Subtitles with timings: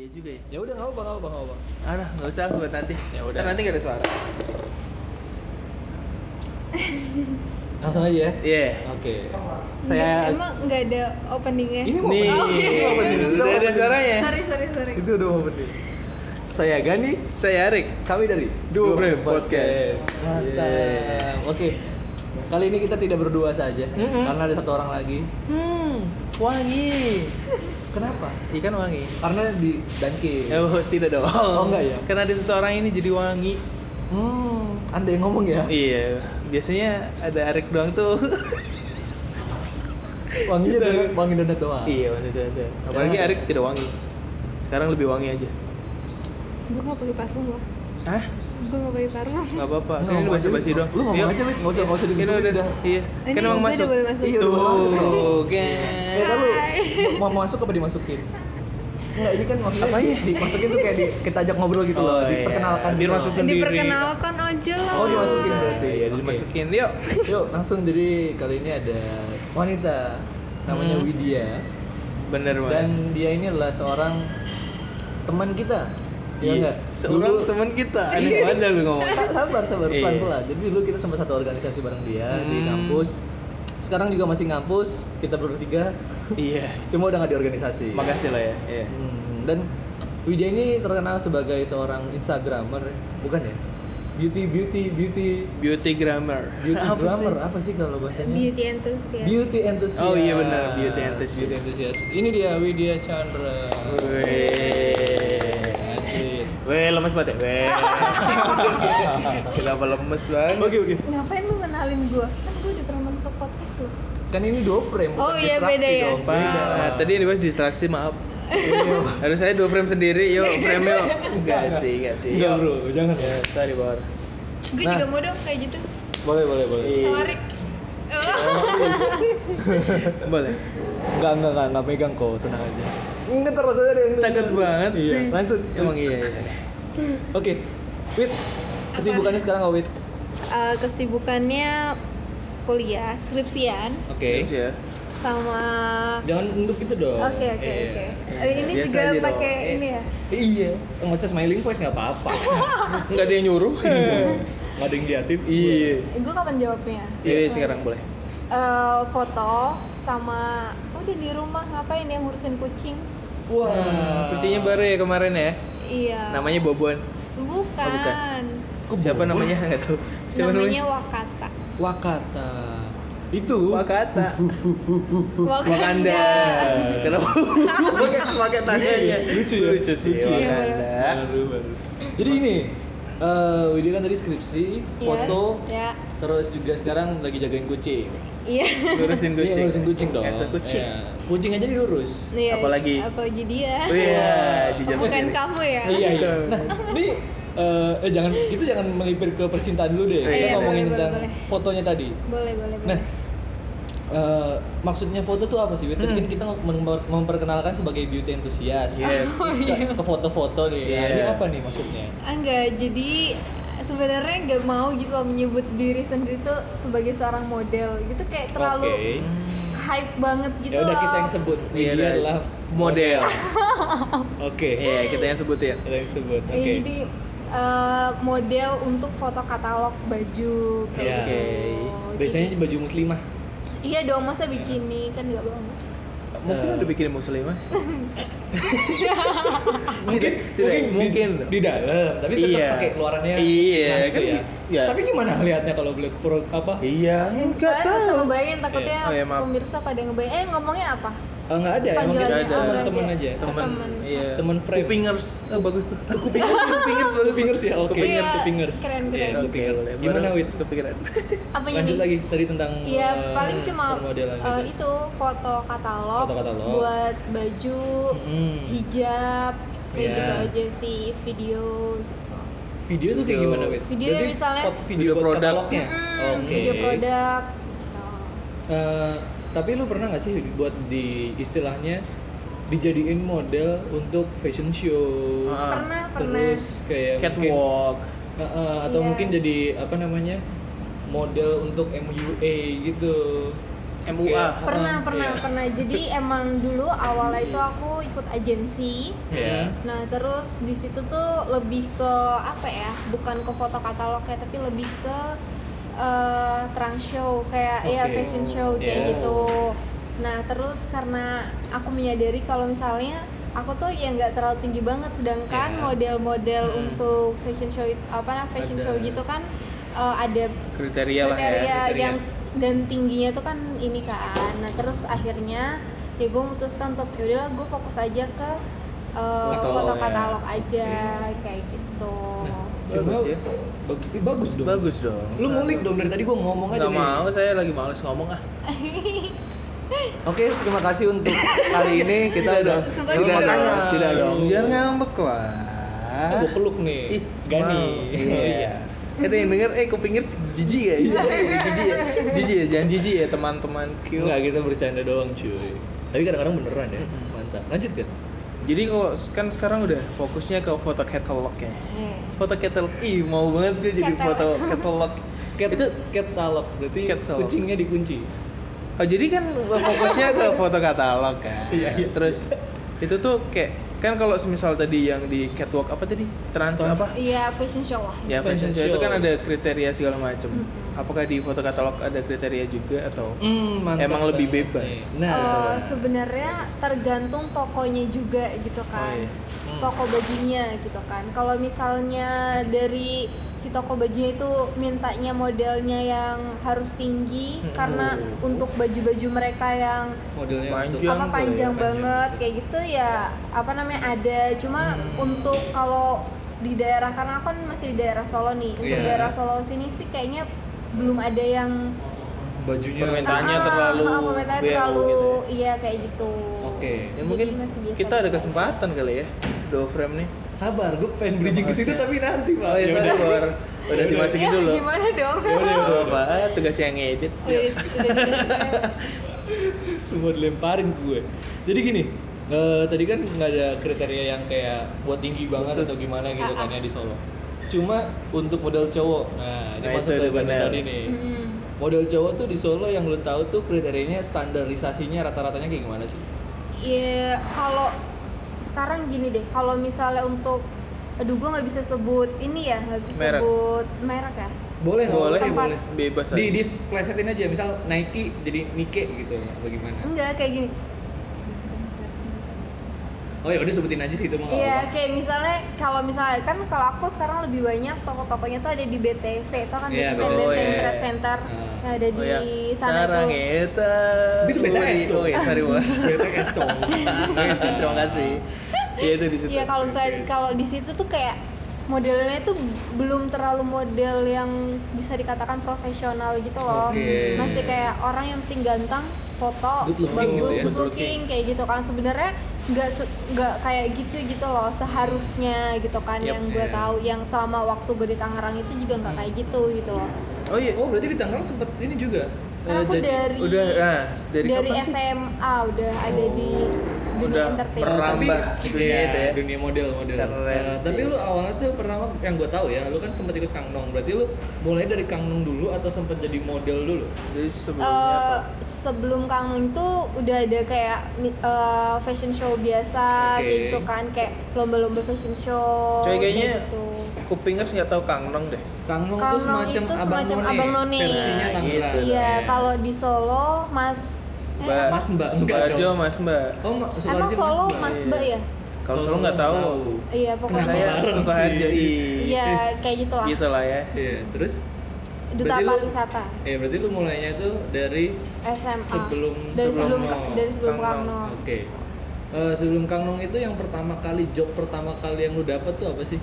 [0.00, 0.40] iya juga ya.
[0.48, 1.54] Ya udah nggak apa nggak apa nggak apa.
[1.84, 2.94] Alah, nggak usah buat nanti.
[3.12, 3.40] Ya udah.
[3.44, 4.04] Nanti nggak ada suara.
[7.80, 8.30] Langsung aja ya.
[8.40, 8.66] Iya.
[8.90, 9.14] Oke.
[9.28, 9.48] Nggak-
[9.80, 12.70] Saya emang nggak ada openingnya Ini mau Nih, Oh, iya.
[13.30, 14.16] udah ada suaranya.
[14.22, 15.70] sorry sorry sorry itu udah mau penting.
[16.44, 17.86] Saya Gani, Saya Arik.
[18.04, 20.00] kami dari Dua Frame Podcast.
[20.18, 20.60] Mantap.
[20.60, 21.36] Yeah.
[21.46, 21.68] Oke.
[22.50, 24.26] Kali ini kita tidak berdua saja Mm-mm.
[24.26, 25.22] karena ada satu orang lagi.
[25.46, 25.69] Hmm,
[26.36, 27.26] wangi.
[27.90, 28.30] Kenapa?
[28.50, 29.02] Ikan wangi.
[29.18, 30.46] Karena di Danke.
[30.46, 31.26] Ya, oh, tidak dong.
[31.26, 31.96] Oh, enggak ya?
[32.04, 33.54] Karena ada seseorang ini jadi wangi.
[34.10, 35.62] Hmm, Anda yang ngomong ya?
[35.66, 36.18] Iya,
[36.48, 38.18] biasanya ada Arik doang tuh.
[40.46, 40.86] Wanginya Gitu.
[40.86, 41.84] donat, wangi donat doang.
[41.86, 42.64] iya, wangi ada.
[42.80, 43.86] Apalagi Sekarang- Arik tidak wangi.
[44.62, 45.48] Sekarang lebih wangi aja.
[46.70, 47.58] gue nggak pakai parfum loh
[48.02, 48.22] Hah?
[48.60, 49.94] gue nggak pakai parfum Gak apa-apa.
[49.98, 50.90] Kan ini aja, basi doang.
[50.90, 51.28] Lu ngomong Yuk.
[51.28, 51.42] aja.
[51.42, 52.66] Nggak usah- nggak usah Kan digituin udah, udah.
[52.82, 53.02] Iya.
[53.02, 53.86] Ini Kan emang gue masuk.
[54.36, 56.20] Tuh, kan.
[56.20, 56.48] Kan lu
[57.18, 58.20] mau masuk apa dimasukin?
[59.10, 60.14] Enggak, ini kan maksudnya Apanya?
[60.14, 62.30] di- dimasukin tuh kayak di, kita ajak ngobrol gitu loh, Oh, iya.
[62.38, 63.58] diperkenalkan Biar gitu masuk sendiri.
[63.58, 65.88] diperkenalkan aja lah Oh, dimasukin berarti.
[65.90, 66.16] Iya, Oke.
[66.16, 66.66] dimasukin.
[66.70, 66.90] Yuk.
[67.26, 68.98] Yuk, langsung jadi kali ini ada
[69.50, 69.96] wanita
[70.62, 71.04] namanya Hmm.
[71.04, 71.46] Widya
[72.28, 72.70] Bener banget.
[72.70, 74.14] dan dia ini adalah seorang
[75.26, 75.90] teman kita.
[76.40, 76.74] Iya enggak?
[76.94, 78.04] Seorang teman kita.
[78.10, 79.04] Aneh banget lu ngomong.
[79.30, 80.00] sabar sabar Iya.
[80.00, 82.66] pelan pelan jadi dulu kita sama satu organisasi bareng dia di Hmm.
[82.66, 83.20] kampus
[83.80, 84.88] sekarang juga masih ngampus
[85.18, 85.92] kita bertiga
[86.34, 86.68] Iya.
[86.88, 88.54] cuma udah nggak di organisasi Makasih lah ya.
[88.66, 88.84] Iya.
[88.86, 89.12] Hmm,
[89.44, 89.58] dan
[90.22, 92.84] Widya ini terkenal sebagai seorang instagramer
[93.20, 93.56] bukan ya
[94.12, 96.44] beauty beauty beauty Beauty grammar.
[96.60, 97.00] beauty Apa sih?
[97.00, 101.36] grammar apa sih kalau bahasanya beauty enthusiast beauty enthusiast Oh iya benar, beauty enthusiast.
[101.40, 103.72] beauty enthusiast ini dia Widya Chandra
[104.04, 104.29] Weh.
[107.20, 107.34] Banget ya?
[107.38, 107.68] Weh.
[109.56, 110.54] Kenapa lemes banget?
[110.58, 113.86] oke oke ngapain lu kenalin gue kan gue udah pernah masuk podcast lo
[114.30, 116.02] kan ini dua frame bukan Oh, iya, distraksi beda ya?
[116.06, 116.20] dong.
[116.22, 116.60] Beda.
[116.70, 118.14] Pak, tadi ini bahas distraksi, maaf.
[119.20, 121.04] Harus saya dua frame sendiri, yuk frame yuk.
[121.34, 122.30] Enggak sih, enggak sih.
[122.34, 123.14] Enggak, bro, jangan.
[123.16, 123.96] Ya, sorry, Bor.
[124.70, 124.90] gue Nah.
[124.94, 125.76] juga mau dong kayak gitu
[126.20, 127.04] boleh boleh boleh Iya.
[127.04, 127.40] sama Rik
[130.28, 130.52] Boleh.
[131.10, 132.82] Enggak, enggak, enggak, enggak megang kok, tenang aja.
[133.26, 135.22] Enggak terus ada yang Takut banget Iya, sih.
[135.28, 135.60] langsung.
[135.74, 136.28] Emang iya, iya.
[137.32, 137.52] Oke.
[138.12, 138.30] Wit,
[138.92, 139.88] kesibukannya sekarang apa, Wit?
[140.42, 141.94] Eh, kesibukannya
[142.62, 144.46] kuliah skripsian Oke.
[144.46, 144.70] Ya.
[145.20, 145.60] sama
[146.24, 147.20] Jangan untuk itu dong.
[147.20, 147.84] oke oke Iya.
[147.84, 148.06] oke
[148.40, 149.72] Eh, ini Biasa juga pakai Eh.
[149.76, 150.70] ini ya Iya.
[150.98, 152.30] Enggak usah smiling voice enggak apa-apa.
[153.10, 153.74] Enggak ada yang nyuruh.
[153.76, 155.38] Enggak ada yang diatin.
[155.44, 155.92] Iya.
[156.16, 158.00] gue kapan jawabnya Iya, sekarang boleh.
[158.48, 160.40] Eh, foto sama
[160.96, 162.96] udah di rumah ngapain yang ngurusin kucing
[163.50, 163.70] Wah.
[163.70, 165.52] Hmm, Kucingnya baru ya kemarin ya.
[165.86, 166.98] iya Namanya Bobon.
[167.34, 168.42] bukan, Oh, bukan.
[168.86, 169.28] Kok Siapa Bobon?
[169.28, 169.56] namanya?
[169.60, 169.96] Enggak tahu.
[170.30, 172.50] Siapa namanya Wakata Wakata.
[173.30, 173.58] Itu.
[173.70, 174.26] Wakata.
[175.38, 176.22] Wakanda, Wakanda.
[177.00, 177.28] Kenapa?
[177.94, 179.18] Pakai pakai tangannya.
[179.32, 179.68] Lucu ya?
[179.72, 180.10] Lucu sih.
[180.14, 180.46] Lucu ya?
[180.46, 180.94] Wakanda.
[181.24, 181.70] Baru, baru.
[182.18, 182.56] Jadi ini
[183.20, 184.64] eh Widya kan tadi skripsi,
[184.98, 188.06] Yes, foto, ya terus juga sekarang lagi jagain kucing.
[188.44, 189.50] iya Ngurusin kucing.
[189.50, 190.24] Iya, ngurusin kucing dong.
[190.24, 190.80] Esa kucing.
[190.80, 190.96] Iya.
[191.24, 192.12] Kucing aja diurus.
[192.30, 192.96] Iya, Apalagi?
[193.00, 194.32] apalagi dia Oh iya,
[194.74, 196.32] di jam bukan kamu ya Iya, iya.
[196.46, 196.60] Nah,
[196.90, 197.06] ini
[197.52, 200.20] eh, eh jangan kita jangan melipir ke percintaan dulu deh.
[200.20, 201.48] Oh, Kita iya, ngomongin boleh, tentang boleh, boleh.
[201.48, 202.08] fotonya tadi.
[202.26, 203.18] boleh boleh Nah, boleh
[204.10, 205.86] eh, maksudnya foto tuh apa sih?
[205.88, 206.18] Tadi Hmm.
[206.18, 208.98] kan kita mem- memperkenalkan sebagai beauty enthusiast.
[208.98, 209.30] Yes.
[209.30, 210.84] Terus ke, ke foto-foto nih.
[210.84, 211.06] Nah, Iya.
[211.08, 212.04] ini apa nih maksudnya?
[212.20, 213.10] Ah, enggak jadi
[213.90, 218.86] sebenarnya nggak mau gitu loh menyebut diri sendiri tuh sebagai seorang model gitu kayak terlalu
[218.88, 219.18] Oke.
[219.80, 221.58] hype banget gitu ya udah kita yang sebut.
[221.70, 222.10] Iya, Dia udah.
[222.12, 222.36] adalah
[222.70, 223.20] Model.
[224.48, 224.70] Oke.
[224.78, 225.76] Iya, kita yang sebutin.
[225.80, 226.42] Kita yang sebut.
[226.44, 226.54] Oke.
[226.54, 226.96] Iya, jadi
[227.50, 230.54] eh, model untuk foto katalog baju
[230.94, 231.18] kayak Iya.
[231.18, 231.74] gitu.
[232.06, 232.16] Oke.
[232.16, 233.20] Biasanya Jadi- baju muslimah.
[233.80, 235.76] iya dong masa bikini kan nggak banget.
[236.40, 236.76] Mungkin Eh.
[236.76, 237.56] udah bikin muslimah.
[240.06, 241.28] mungkin tidak, mungkin.
[241.46, 242.68] di dalam tapi tetap Iya.
[242.74, 244.40] pakai keluarannya Iya, nah, itu kan ya.
[244.70, 244.86] Ya.
[244.86, 248.16] tapi gimana ngelihatnya kalau beli pro apa Iya, enggak Kalian tahu.
[248.16, 249.40] ngebayangin takutnya Oh, iya, maaf.
[249.44, 250.32] pemirsa pada ngebayang.
[250.32, 251.10] Eh ngomongnya apa?
[251.50, 252.78] Oh, nggak ada emang Panggilannya, kita oh, ada.
[253.10, 253.90] aja Oh, Teman, teman.
[254.06, 254.28] iya.
[254.38, 254.80] Teman frame.
[254.80, 255.26] Kupingers.
[255.50, 255.98] Oh, bagus tuh.
[256.22, 257.26] Kupingers, kupingers bagus.
[257.26, 257.90] Kupingers ya, oke.
[257.90, 258.14] Kupingers.
[258.22, 258.76] Iya, Kupingers.
[258.78, 259.42] keren, Iya, keren.
[259.44, 259.78] Kupingers.
[259.80, 259.94] boleh.
[259.98, 260.48] Gimana Wit?
[260.54, 260.94] Kepikiran.
[261.58, 264.70] Apanya Lanjut lagi tadi tentang Iya, eh, paling cuma eh, gitu.
[264.70, 266.68] itu foto katalog, Foto katalog.
[266.72, 267.82] buat baju,
[268.14, 268.58] Hmm.
[268.70, 269.54] hijab,
[269.90, 270.14] kayak Iya.
[270.14, 271.64] gitu aja sih, video.
[272.90, 273.46] Video tuh kayak Video.
[273.48, 273.82] gimana, Wit?
[273.86, 275.38] Videonya Berarti misalnya- foto- Video video produk.
[275.40, 275.84] katalognya.
[275.86, 276.50] Mm-mm, Oke.
[276.50, 277.42] Video produk.
[278.68, 279.14] Eh,
[279.50, 281.06] tapi lu pernah nggak sih buat di
[281.36, 281.96] istilahnya
[282.66, 285.06] dijadiin model untuk fashion show?
[285.48, 285.74] Ah.
[285.76, 286.38] Pernah, pernah.
[286.50, 287.96] Terus kayak mungkin Catwalk.
[288.32, 289.06] Eh, eh, atau Iya.
[289.06, 290.36] mungkin jadi apa namanya
[291.08, 293.14] model untuk MUA gitu
[294.06, 294.64] MUA.
[294.64, 295.38] pernah Ah, pernah iya.
[295.38, 299.68] pernah jadi emang dulu awalnya itu aku ikut agensi Iya.
[299.82, 304.56] nah terus di situ tuh lebih ke apa ya bukan ke foto katalog ya tapi
[304.56, 305.18] lebih ke
[305.96, 308.14] eh, trunk show kayak ya Oke.
[308.16, 309.08] fashion show kayak Iya.
[309.12, 309.38] gitu
[310.18, 313.20] nah terus karena aku menyadari kalau misalnya
[313.50, 315.82] aku tuh ya nggak terlalu tinggi banget sedangkan Iya.
[315.82, 316.80] model-model Hmm.
[316.86, 318.84] untuk fashion show apa nah fashion Ada.
[318.86, 319.42] show gitu kan
[319.92, 321.40] eh, ada Kriteria lah ya.
[321.42, 322.10] kriteria kriteria.
[322.52, 325.78] Dan tingginya tuh kan ini kan nah terus akhirnya
[326.16, 328.50] ya gue memutuskan untuk ya udahlah gue fokus aja ke
[329.12, 330.00] uh, Katalog foto ya.
[330.00, 330.88] katalog aja
[331.40, 333.38] kayak gitu Nah, Bagus Cuma- ya.
[333.86, 334.66] Bag- ih, bagus dong.
[334.66, 335.26] Bagus dong.
[335.38, 336.98] Lu ngulik dong dari tadi gua ngomong aja Gak nih.
[336.98, 338.40] mau, saya lagi males ngomong ah.
[340.26, 341.34] Oke, terima kasih untuk
[341.68, 343.30] kali ini kita Tidak udah Tidak dulu.
[343.30, 343.78] dong.
[343.90, 344.36] Tidak dong.
[344.46, 345.50] Jangan ngambek lah.
[346.04, 347.02] Ah, gua peluk nih.
[347.14, 347.82] Ih, Gani.
[348.58, 348.74] iya.
[349.20, 350.22] Kita yang denger, eh kupingnya
[350.56, 350.96] jijik ya?
[350.96, 351.96] Jijik ya?
[352.32, 352.66] Jijik ya?
[352.72, 354.08] Jangan jijik ya teman-teman Q.
[354.24, 355.76] Enggak, kita bercanda doang, cuy.
[356.10, 357.00] Tapi kadang-kadang beneran ya.
[357.30, 357.62] Mantap.
[357.68, 358.08] Lanjut kan?
[358.60, 361.72] Jadi kalau kan sekarang udah fokusnya ke foto catalog ya.
[361.96, 364.56] Eh, Foto catalog, ih mau banget gue jadi Catalog.
[364.56, 365.12] foto catalog.
[365.56, 367.40] Cat itu catalog, berarti Catalog.
[367.44, 368.16] kucingnya dikunci.
[368.96, 371.68] Oh jadi kan fokusnya ke foto katalog kan.
[371.72, 372.08] Iya, iya.
[372.12, 372.44] Terus
[373.00, 376.96] itu tuh kayak kan kalau semisal tadi yang di catwalk apa tadi trans, Trans.
[376.96, 377.12] apa?
[377.14, 380.48] iya fashion show lah Ya fashion Fashion show itu kan ada kriteria segala macam.
[380.48, 380.96] Mm-mm.
[380.96, 383.32] Apakah di foto katalog ada kriteria juga atau?
[383.36, 384.84] Hmm, mantap Emang lebih bebas.
[384.84, 384.96] nih.
[384.96, 389.28] Eh, Nah, sebenarnya tergantung tokonya juga gitu kan iya.
[389.60, 389.78] Hmm.
[389.78, 392.28] toko bajunya gitu kan kalau misalnya
[392.66, 393.28] dari
[393.60, 397.72] si toko bajunya itu mintanya modelnya yang harus tinggi Hmm.
[397.72, 398.08] karena
[398.40, 400.04] untuk baju-baju mereka yang
[400.34, 401.06] modelnya Panjang.
[401.06, 403.12] apa kali panjang ya, banget kayak gitu ya
[403.50, 405.12] apa namanya ada cuma Hmm.
[405.20, 406.24] untuk kalau
[406.58, 409.04] di daerah karena aku kan masih di daerah Solo nih untuk Iya.
[409.06, 410.44] daerah Solo sini sih kayaknya
[410.92, 411.92] belum ada yang
[412.60, 413.00] bajunya.
[413.02, 416.92] Permintaannya Ah, terlalu ah, permintaannya terlalu gitu iya kayak gitu Oke.
[417.08, 419.26] Ya Jadi mungkin masih biasa kita ada kesempatan kali ya.
[419.70, 420.28] Do frame nih.
[420.52, 422.66] Sabar, gue pengen bridging ke situ tapi nanti, Pak.
[422.66, 423.42] Oh ya sabar.
[423.80, 424.06] Udah Yaudah.
[424.08, 424.70] dimasukin Ya, dulu.
[424.72, 426.22] gimana dong Yaudah, Gak apa,
[426.54, 427.32] tugas yang ngedit.
[427.40, 428.92] Udah- udah dikasih-
[430.04, 431.20] semua dilemparin ke gue
[431.64, 432.02] jadi gini
[432.48, 435.86] eh, tadi kan nggak ada kriteria yang kayak buat tinggi banget Khusus.
[435.86, 436.76] atau gimana gitu kan Ah, ah.
[436.76, 437.14] ya di Solo
[437.66, 437.96] cuma
[438.30, 441.46] untuk model cowok nah ini Nah, masuk ke udah tadi nih Hmm.
[441.78, 446.20] model cowok tuh di Solo yang lu tahu tuh kriterianya standarisasinya rata-ratanya kayak gimana sih
[446.80, 447.90] Iya, kalau
[448.80, 450.64] sekarang gini deh, kalau misalnya untuk
[451.14, 453.40] aduh gua nggak bisa sebut ini ya, nggak bisa Merek.
[453.44, 454.48] sebut merek ya.
[454.80, 455.20] boleh nggak?
[455.20, 455.66] Boleh, Tempat.
[455.68, 456.52] boleh Bebas di aja.
[456.56, 460.68] di plesetin aja misal Nike jadi Nike gitu bagaimana Enggak kayak gini.
[463.40, 466.86] oh ya udah sebutin aja sih itu nggak Iya, kayak misalnya kalau misalnya kan kalau
[466.90, 470.40] aku sekarang lebih banyak toko-tokonya tuh ada di BTC, itu kan Iya, BTC BTC.
[470.46, 471.38] Benteng Trade Center.
[471.80, 472.40] Nah, ada di Oh ya,
[472.76, 473.40] sana sarang tuh.
[473.56, 473.94] eta.
[474.44, 475.16] Itu BTS tuh.
[475.16, 475.62] Oh ya, sorry.
[475.64, 476.68] BTS dong
[477.76, 478.30] Terima kasih.
[479.00, 479.50] Iya itu di situ.
[479.50, 481.36] Iya, kalau misalnya kalau di situ tuh kayak
[481.86, 482.54] modelnya tuh
[482.94, 484.50] belum terlalu model yang
[484.94, 486.88] bisa dikatakan profesional gitu loh.
[486.88, 487.34] Oke.
[487.34, 489.02] Masih kayak orang yang penting ganteng,
[489.36, 490.62] foto, Good looking bagus, gitu ya.
[490.62, 491.80] good looking kayak gitu kan.
[491.82, 492.30] Sebenarnya
[492.70, 492.88] nggak
[493.34, 496.28] nggak kayak gitu gitu loh seharusnya gitu kan Yep.
[496.28, 496.70] yang gue Iya.
[496.70, 500.06] tahu yang selama waktu gue di Tangerang itu juga nggak kayak gitu gitu loh
[500.46, 500.76] Oh iya.
[500.76, 502.30] oh berarti di Tangerang sempet ini juga
[502.60, 504.92] Karena eh, aku jadi- dari Udah, nah, dari, dari, kapan sih?
[504.92, 506.50] SMA udah ada di
[507.12, 509.30] dunia Udah entertainment pernah- tapi Merambah dunia iya, itu ya.
[509.34, 510.16] dunia model model.
[510.16, 510.82] Keren sih.
[510.82, 513.86] tapi lu awalnya tuh pertama yang gue tahu ya, lu kan sempat ikut Kang Nong.
[513.90, 514.24] Berarti lu
[514.60, 517.04] mulai dari Kang Nong dulu atau sempat jadi model dulu?
[517.30, 518.38] Jadi sebelumnya Eh, apa?
[518.62, 523.04] sebelum Kang Ling tuh udah ada kayak eh, fashion show biasa
[523.36, 523.42] Oke.
[523.42, 526.84] kayak gitu kan kayak lomba-lomba fashion show Coy, kayaknya kayak gitu.
[527.26, 528.58] Kupingers nggak tahu Kang Nong deh.
[528.84, 530.98] Kang Nong Kang tuh Nong semacam itu abang semacam none, abang none.
[530.98, 531.94] versinya Tangerang.
[531.94, 531.98] gitu.
[532.08, 534.00] Iya, kalau di Solo Mas
[534.60, 535.88] Mbak, Mas Mbak, Subarjo.
[535.96, 536.46] Mas Mbak.
[536.60, 537.80] Oh, Ma- emang Sukarjo Solo Mbak.
[537.80, 537.98] Mas.
[538.04, 538.40] Mbak ya?
[538.80, 539.58] Kalau Solo nggak tahu.
[540.10, 541.34] Iya, pokoknya Saya suka
[542.26, 542.46] iya
[542.80, 543.26] kayak gitu lah.
[543.26, 543.80] Gitu lah ya.
[543.94, 544.54] Iya, terus
[545.30, 548.82] Duta pariwisata eh berarti lu mulainya tuh dari SMA.
[548.82, 550.00] sebelum dari sebelum
[550.34, 551.30] dari sebelum Kang Nong.
[551.38, 551.58] Oke.
[552.30, 555.94] Eh, sebelum Kang Nong itu yang pertama kali job pertama kali yang lu dapet tuh
[555.94, 556.18] apa sih?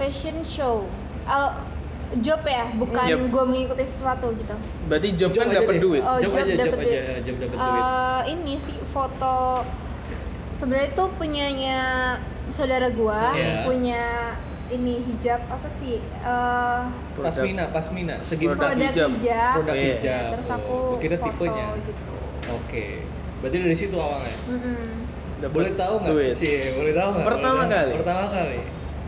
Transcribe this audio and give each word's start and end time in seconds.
Fashion 0.00 0.40
show. 0.46 0.88
Al- 1.28 1.67
job 2.16 2.40
ya, 2.42 2.64
bukan 2.72 3.04
Yep. 3.06 3.20
gue 3.28 3.44
mengikuti 3.44 3.84
sesuatu 3.86 4.32
gitu. 4.32 4.56
Berarti 4.86 5.08
job, 5.14 5.30
kan 5.30 5.46
aja 5.46 5.56
dapat 5.56 5.74
deh. 5.74 5.80
duit. 5.80 6.02
Oh, 6.02 6.16
job, 6.16 6.22
job 6.24 6.32
aja, 6.34 6.44
job 6.46 6.58
dapet 6.58 6.78
aja, 6.78 6.88
duit. 6.88 7.20
job 7.22 7.36
dapet 7.38 7.56
duit. 7.58 7.82
Eh, 7.84 8.20
ini 8.30 8.54
sih 8.60 8.76
foto 8.88 9.36
sebenarnya 10.54 10.88
itu 10.88 11.04
punyanya 11.14 11.78
saudara 12.48 12.88
gua 12.90 13.30
Iya. 13.30 13.62
punya 13.62 14.02
ini 14.68 15.00
hijab 15.02 15.40
apa 15.46 15.68
sih 15.74 15.96
Eh, 16.00 16.80
Produk. 17.14 17.24
Pasmina, 17.26 17.64
Pasmina, 17.68 18.16
segi 18.20 18.44
Produk 18.44 18.68
produk 18.68 18.84
hijab. 18.86 19.08
hijab, 19.14 19.52
Produk 19.54 19.74
Iya. 19.74 19.86
hijab. 19.94 20.24
terus 20.34 20.48
Oh, 20.48 20.56
aku 20.56 20.74
gua 20.74 20.98
kira 20.98 21.16
foto 21.16 21.26
tipenya. 21.30 21.66
gitu 21.78 22.02
Oke. 22.50 22.86
Berarti 23.38 23.56
dari 23.60 23.76
situ 23.76 23.96
awalnya. 23.96 24.34
Mm-mm. 24.46 24.80
Dapat 25.38 25.52
boleh 25.52 25.72
tahu 25.74 25.94
nggak 26.00 26.10
duit. 26.10 26.32
sih? 26.34 26.58
Boleh 26.74 26.92
tahu 26.92 27.08
nggak? 27.12 27.26
Pertama 27.28 27.54
Boleh 27.54 27.68
tahu. 27.68 27.78
kali? 27.78 27.92
Pertama 27.94 28.22
kali. 28.26 28.58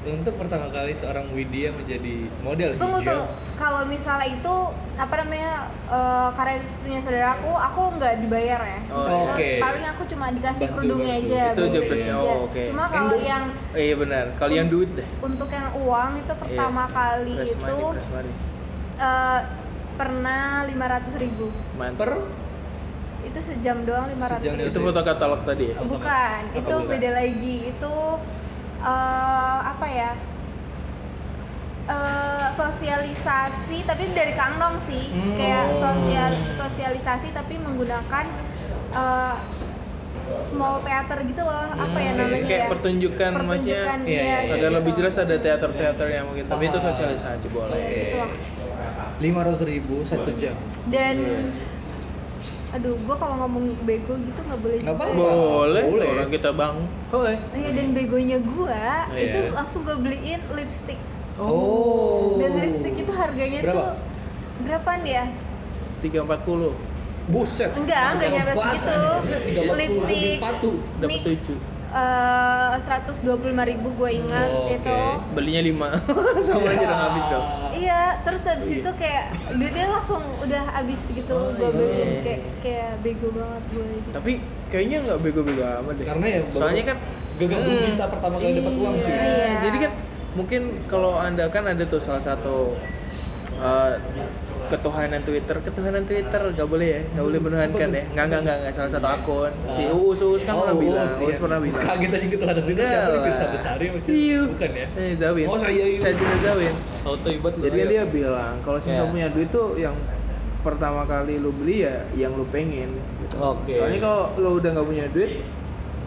Untuk 0.03 0.33
pertama 0.35 0.67
kali 0.67 0.93
seorang 0.93 1.29
Widya 1.31 1.71
menjadi 1.71 2.15
model 2.41 2.73
Tunggu 2.75 2.99
hijau. 2.99 3.13
tuh, 3.13 3.25
kalau 3.55 3.85
misalnya 3.85 4.29
itu 4.31 4.55
apa 4.97 5.15
namanya 5.19 5.53
eh, 5.87 6.29
karya 6.35 6.57
punya 6.79 7.01
saudara 7.01 7.29
aku, 7.35 7.51
aku 7.53 7.81
nggak 7.97 8.15
dibayar 8.19 8.61
ya. 8.63 8.81
Oh, 8.89 9.05
itu 9.05 9.15
oke. 9.29 9.49
paling 9.61 9.85
aku 9.87 10.03
cuma 10.07 10.27
dikasih 10.31 10.65
Bantu, 10.65 10.75
kerudungnya 10.75 11.15
bantu. 11.15 11.29
aja. 11.29 11.43
Itu 11.47 11.65
jobdesknya, 11.71 12.15
aja. 12.15 12.25
oh, 12.27 12.39
oke. 12.43 12.61
Cuma 12.65 12.85
kalau 12.89 13.17
yang 13.19 13.45
Eh, 13.71 13.83
iya 13.83 13.95
benar. 13.95 14.25
Kalau 14.35 14.53
yang 14.53 14.69
duit 14.69 14.91
deh. 14.91 15.07
untuk 15.21 15.49
yang 15.49 15.69
uang 15.77 16.11
itu 16.17 16.33
pertama 16.35 16.83
Iya. 16.83 16.95
kali 16.95 17.35
Press 17.37 17.51
itu 17.51 17.61
money, 17.61 17.93
press 17.93 18.11
money. 18.11 18.33
eh, 18.99 19.41
pernah 19.95 20.43
500 20.65 21.15
ribu. 21.19 21.47
Mantap. 21.75 21.99
Per 21.99 22.11
Itu 23.23 23.39
sejam 23.43 23.85
doang 23.85 24.09
500 24.11 24.41
Sejam 24.41 24.55
ribu. 24.57 24.65
Itu 24.67 24.79
foto 24.81 25.01
katalog 25.03 25.41
tadi 25.45 25.65
ya? 25.67 25.77
Bukan, 25.79 26.41
Apa 26.43 26.57
itu 26.57 26.73
bukan? 26.75 26.89
beda 26.89 27.11
lagi. 27.15 27.57
Itu 27.71 27.93
eh, 28.83 29.59
apa 29.67 29.87
ya? 29.87 30.11
Eh, 31.87 32.47
sosialisasi 32.53 33.83
tapi 33.83 34.13
dari 34.13 34.33
Kang 34.33 34.57
Nong 34.57 34.79
sih. 34.81 35.11
Hmm. 35.11 35.35
Kayak 35.35 35.65
Oh. 35.69 35.79
sosial 35.83 36.31
sosialisasi 36.55 37.29
tapi 37.31 37.59
menggunakan 37.59 38.25
eh, 38.91 39.37
small 40.47 40.79
theater 40.81 41.19
gitu 41.25 41.43
loh. 41.43 41.67
Apa 41.69 41.99
ya 41.99 42.11
Hmm, 42.11 42.21
namanya 42.21 42.45
Kayak 42.45 42.61
ya? 42.61 42.69
pertunjukan, 42.71 43.31
maksudnya 43.37 43.51
Pertunjukan, 43.81 43.99
Iya, 44.01 44.07
iya, 44.07 44.23
iya, 44.23 44.37
kayak 44.37 44.51
agar 44.53 44.59
gitu. 44.65 44.77
lebih 44.77 44.93
jelas 44.95 45.15
ada 45.17 45.37
teater-teaternya 45.37 46.21
mungkin. 46.23 46.45
Tapi 46.47 46.65
itu 46.65 46.75
Paham. 46.75 46.89
sosialisasi 46.89 47.47
boleh. 47.51 47.79
Iya, 47.79 48.07
gitu 48.07 48.59
lima 49.21 49.45
ratus 49.45 49.63
ribu 49.63 50.01
satu 50.03 50.33
jam. 50.33 50.57
Dan 50.87 51.15
Iya. 51.21 51.39
Aduh, 52.71 52.95
gua 53.03 53.17
kalau 53.19 53.35
ngomong 53.43 53.75
bego 53.83 54.15
gitu 54.17 54.41
nggak 54.41 54.61
boleh 54.63 54.77
Nggak 54.81 54.97
ya. 54.97 55.15
Boleh, 55.19 55.85
Boleh. 55.91 56.09
orang 56.15 56.31
kita 56.31 56.51
bang. 56.55 56.77
Boleh. 57.11 57.37
Iya 57.53 57.71
dan 57.75 57.87
begonya 57.91 58.39
gua 58.41 58.85
Iya. 59.11 59.21
itu 59.27 59.39
langsung 59.51 59.81
gue 59.83 59.97
beliin 59.97 60.41
lipstick. 60.55 61.01
Oh. 61.37 62.37
Dan 62.39 62.61
lipstick 62.61 62.95
itu 62.95 63.13
harganya 63.13 63.61
Berapa? 63.65 63.75
tuh 63.75 63.91
berapaan 64.61 65.03
ya? 65.03 65.25
340 66.01 66.73
Buset. 67.31 67.71
Enggak, 67.77 68.19
enggak 68.19 68.31
nyampe 68.35 68.53
segitu. 68.55 68.99
Lipstick. 69.21 69.77
Lipstick 69.79 70.31
sepatu. 70.37 70.71
dapat 70.99 71.21
Mix. 71.91 72.87
7. 72.87 73.19
Eh, 73.21 73.41
125.000 73.51 73.67
ribu 73.67 73.89
gue 73.93 74.11
ingat 74.17 74.49
Oh, 74.49 74.71
itu. 74.71 74.99
Belinya 75.33 75.63
5. 75.63 75.89
Sama 76.47 76.69
aja 76.69 76.85
udah 76.85 77.01
habis 77.05 77.25
dong. 77.27 77.47
Iya, 77.73 78.03
terus 78.23 78.43
habis 78.43 78.69
Iya. 78.69 78.79
itu 78.79 78.91
kayak 78.95 79.25
duitnya 79.51 79.87
langsung 79.91 80.23
udah 80.39 80.65
habis 80.71 81.01
gitu 81.05 81.35
Oh, 81.35 81.51
gue 81.53 81.65
iya. 81.65 81.71
beliin 81.73 82.11
kayak 82.23 82.41
kayak 82.61 82.91
bego 83.01 83.29
banget 83.31 83.63
gue 83.69 83.85
gitu. 83.93 84.09
Tapi 84.13 84.33
kayaknya 84.69 84.97
nggak 85.03 85.19
bego-bego 85.21 85.63
amat 85.81 85.95
deh. 85.97 86.07
Karena 86.07 86.27
ya 86.29 86.41
soalnya 86.51 86.85
kan 86.87 86.97
gagal 87.37 87.59
Hmm. 87.59 87.83
minta 87.87 88.05
pertama 88.07 88.35
kali 88.37 88.53
dapat 88.55 88.75
uang 88.77 88.95
cuy. 88.97 89.11
Iya, 89.11 89.23
Iya. 89.25 89.49
Jadi 89.61 89.77
kan 89.81 89.93
mungkin 90.31 90.63
kalau 90.87 91.13
anda 91.17 91.45
kan 91.49 91.65
ada 91.67 91.85
tuh 91.85 91.99
salah 91.99 92.23
satu 92.23 92.79
eh, 93.61 93.93
ketuhanan 94.71 95.21
Twitter, 95.21 95.57
ketuhanan 95.59 96.03
Twitter 96.03 96.43
nggak 96.49 96.65
boleh 96.65 96.89
ya, 96.89 97.01
nggak 97.11 97.25
boleh 97.27 97.41
menuhankan 97.43 97.89
ya. 97.91 98.05
Nggak 98.09 98.25
nggak 98.25 98.41
nggak 98.41 98.57
nggak 98.63 98.73
salah 98.73 98.91
satu 98.91 99.09
akun. 99.11 99.51
Si 99.75 99.83
Ah. 99.83 99.93
Uus 99.93 100.21
Uus 100.23 100.43
kan 100.43 100.55
Oh, 100.55 100.63
pernah 100.63 100.77
bilang, 100.79 101.05
Uus, 101.05 101.15
Uus 101.19 101.29
iya. 101.29 101.39
pernah 101.39 101.59
bilang. 101.59 101.83
Kaget 101.83 102.11
aja 102.11 102.25
itu 102.25 102.37
Enggak 102.41 102.87
siapa 102.87 103.05
nih 103.05 103.11
lah. 103.11 103.25
Firsa 103.27 103.45
Besari 103.51 103.87
masih? 103.91 104.11
Iya. 104.11 104.41
Bukan 104.47 104.71
ya? 104.73 104.87
Eh, 104.95 105.13
Zawin. 105.15 105.47
Oh, 105.47 105.59
saya 105.59 105.73
iya. 105.75 105.99
Saya 105.99 106.15
juga 106.15 106.37
Zawin. 106.41 106.75
Auto 107.03 107.29
ibat 107.29 107.53
lu. 107.53 107.63
Jadi 107.67 107.79
dia 107.85 108.03
bilang 108.07 108.55
kalau 108.63 108.77
misalnya 108.79 109.05
punya 109.07 109.27
duit 109.29 109.49
tuh 109.51 109.67
yang 109.75 109.97
pertama 110.61 111.03
kali 111.05 111.35
lu 111.37 111.51
beli 111.51 111.83
ya 111.83 112.05
yang 112.15 112.37
lu 112.37 112.45
pengen 112.47 112.93
gitu. 112.93 113.35
Oke. 113.37 113.75
Soalnya 113.75 114.01
kalau 114.01 114.23
lu 114.37 114.51
udah 114.57 114.71
nggak 114.71 114.87
punya 114.87 115.05
duit 115.09 115.41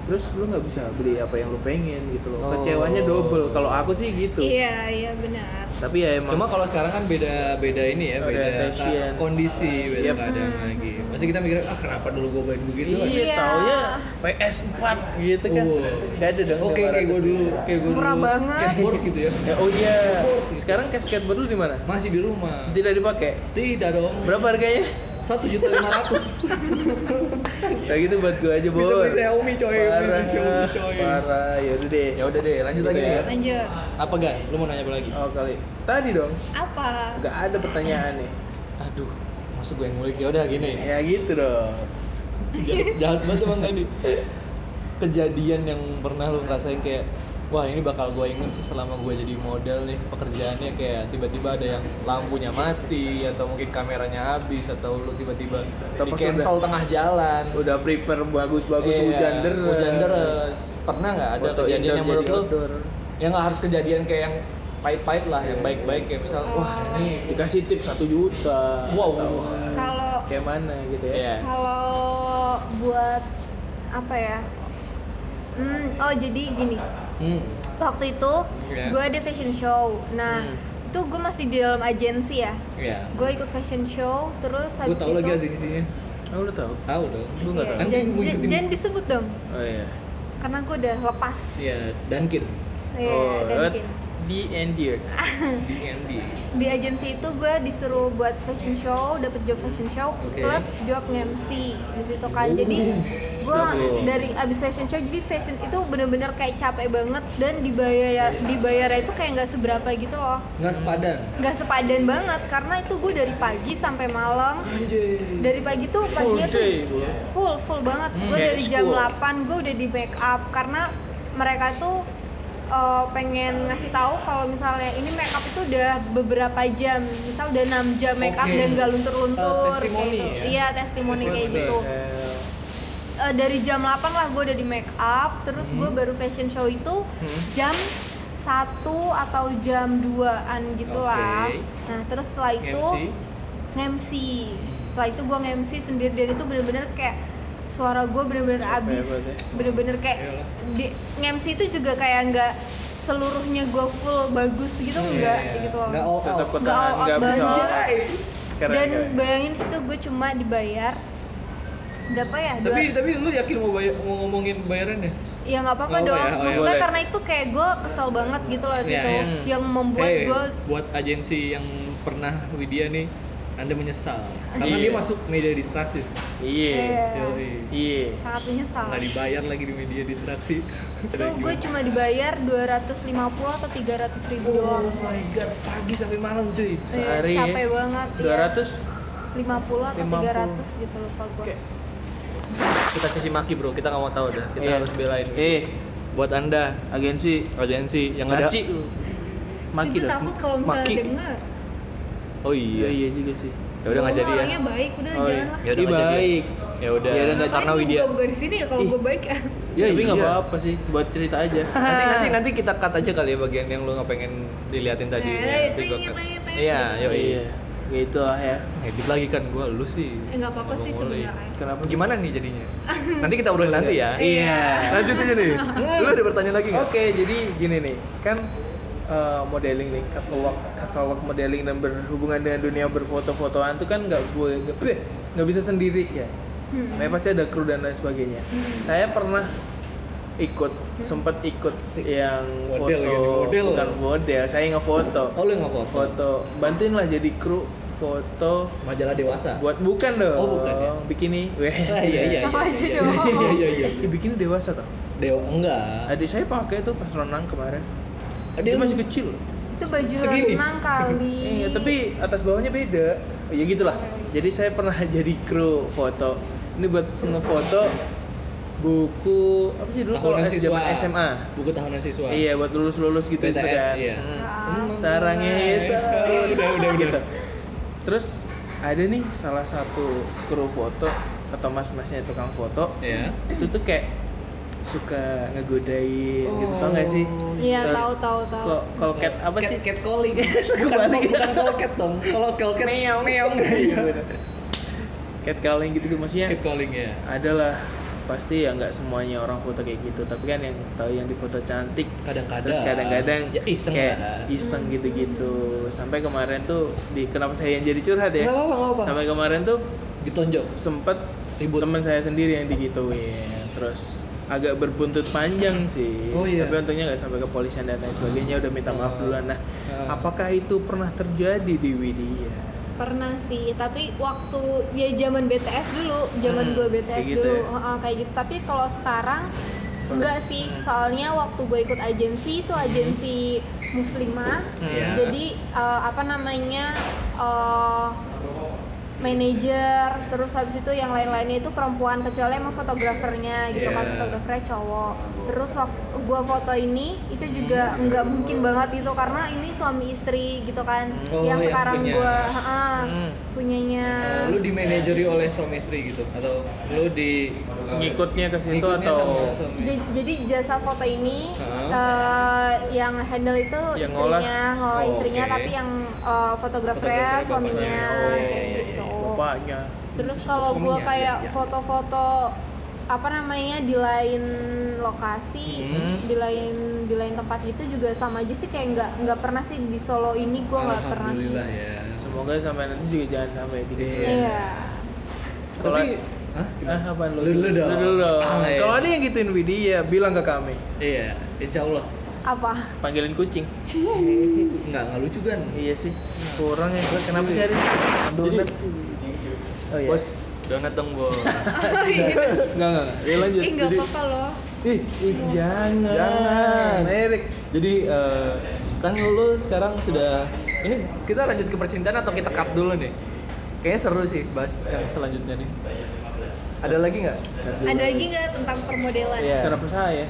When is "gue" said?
12.29-12.43, 17.05-17.19, 17.79-17.89, 39.81-39.85, 48.09-48.25, 48.97-49.13, 78.89-79.01, 81.01-81.19, 83.13-83.33, 84.75-84.93, 90.59-90.75, 97.33-97.53, 103.43-103.57, 112.95-113.11, 118.29-118.37, 119.49-119.57, 134.27-134.41, 135.69-135.85, 145.23-145.37, 148.03-148.23, 153.65-153.85, 159.81-159.97, 167.49-167.67, 170.23-170.41, 181.37-181.53, 191.31-191.45, 207.71-207.79, 208.85-209.01, 234.33-234.49, 326.75-326.87, 331.63-331.79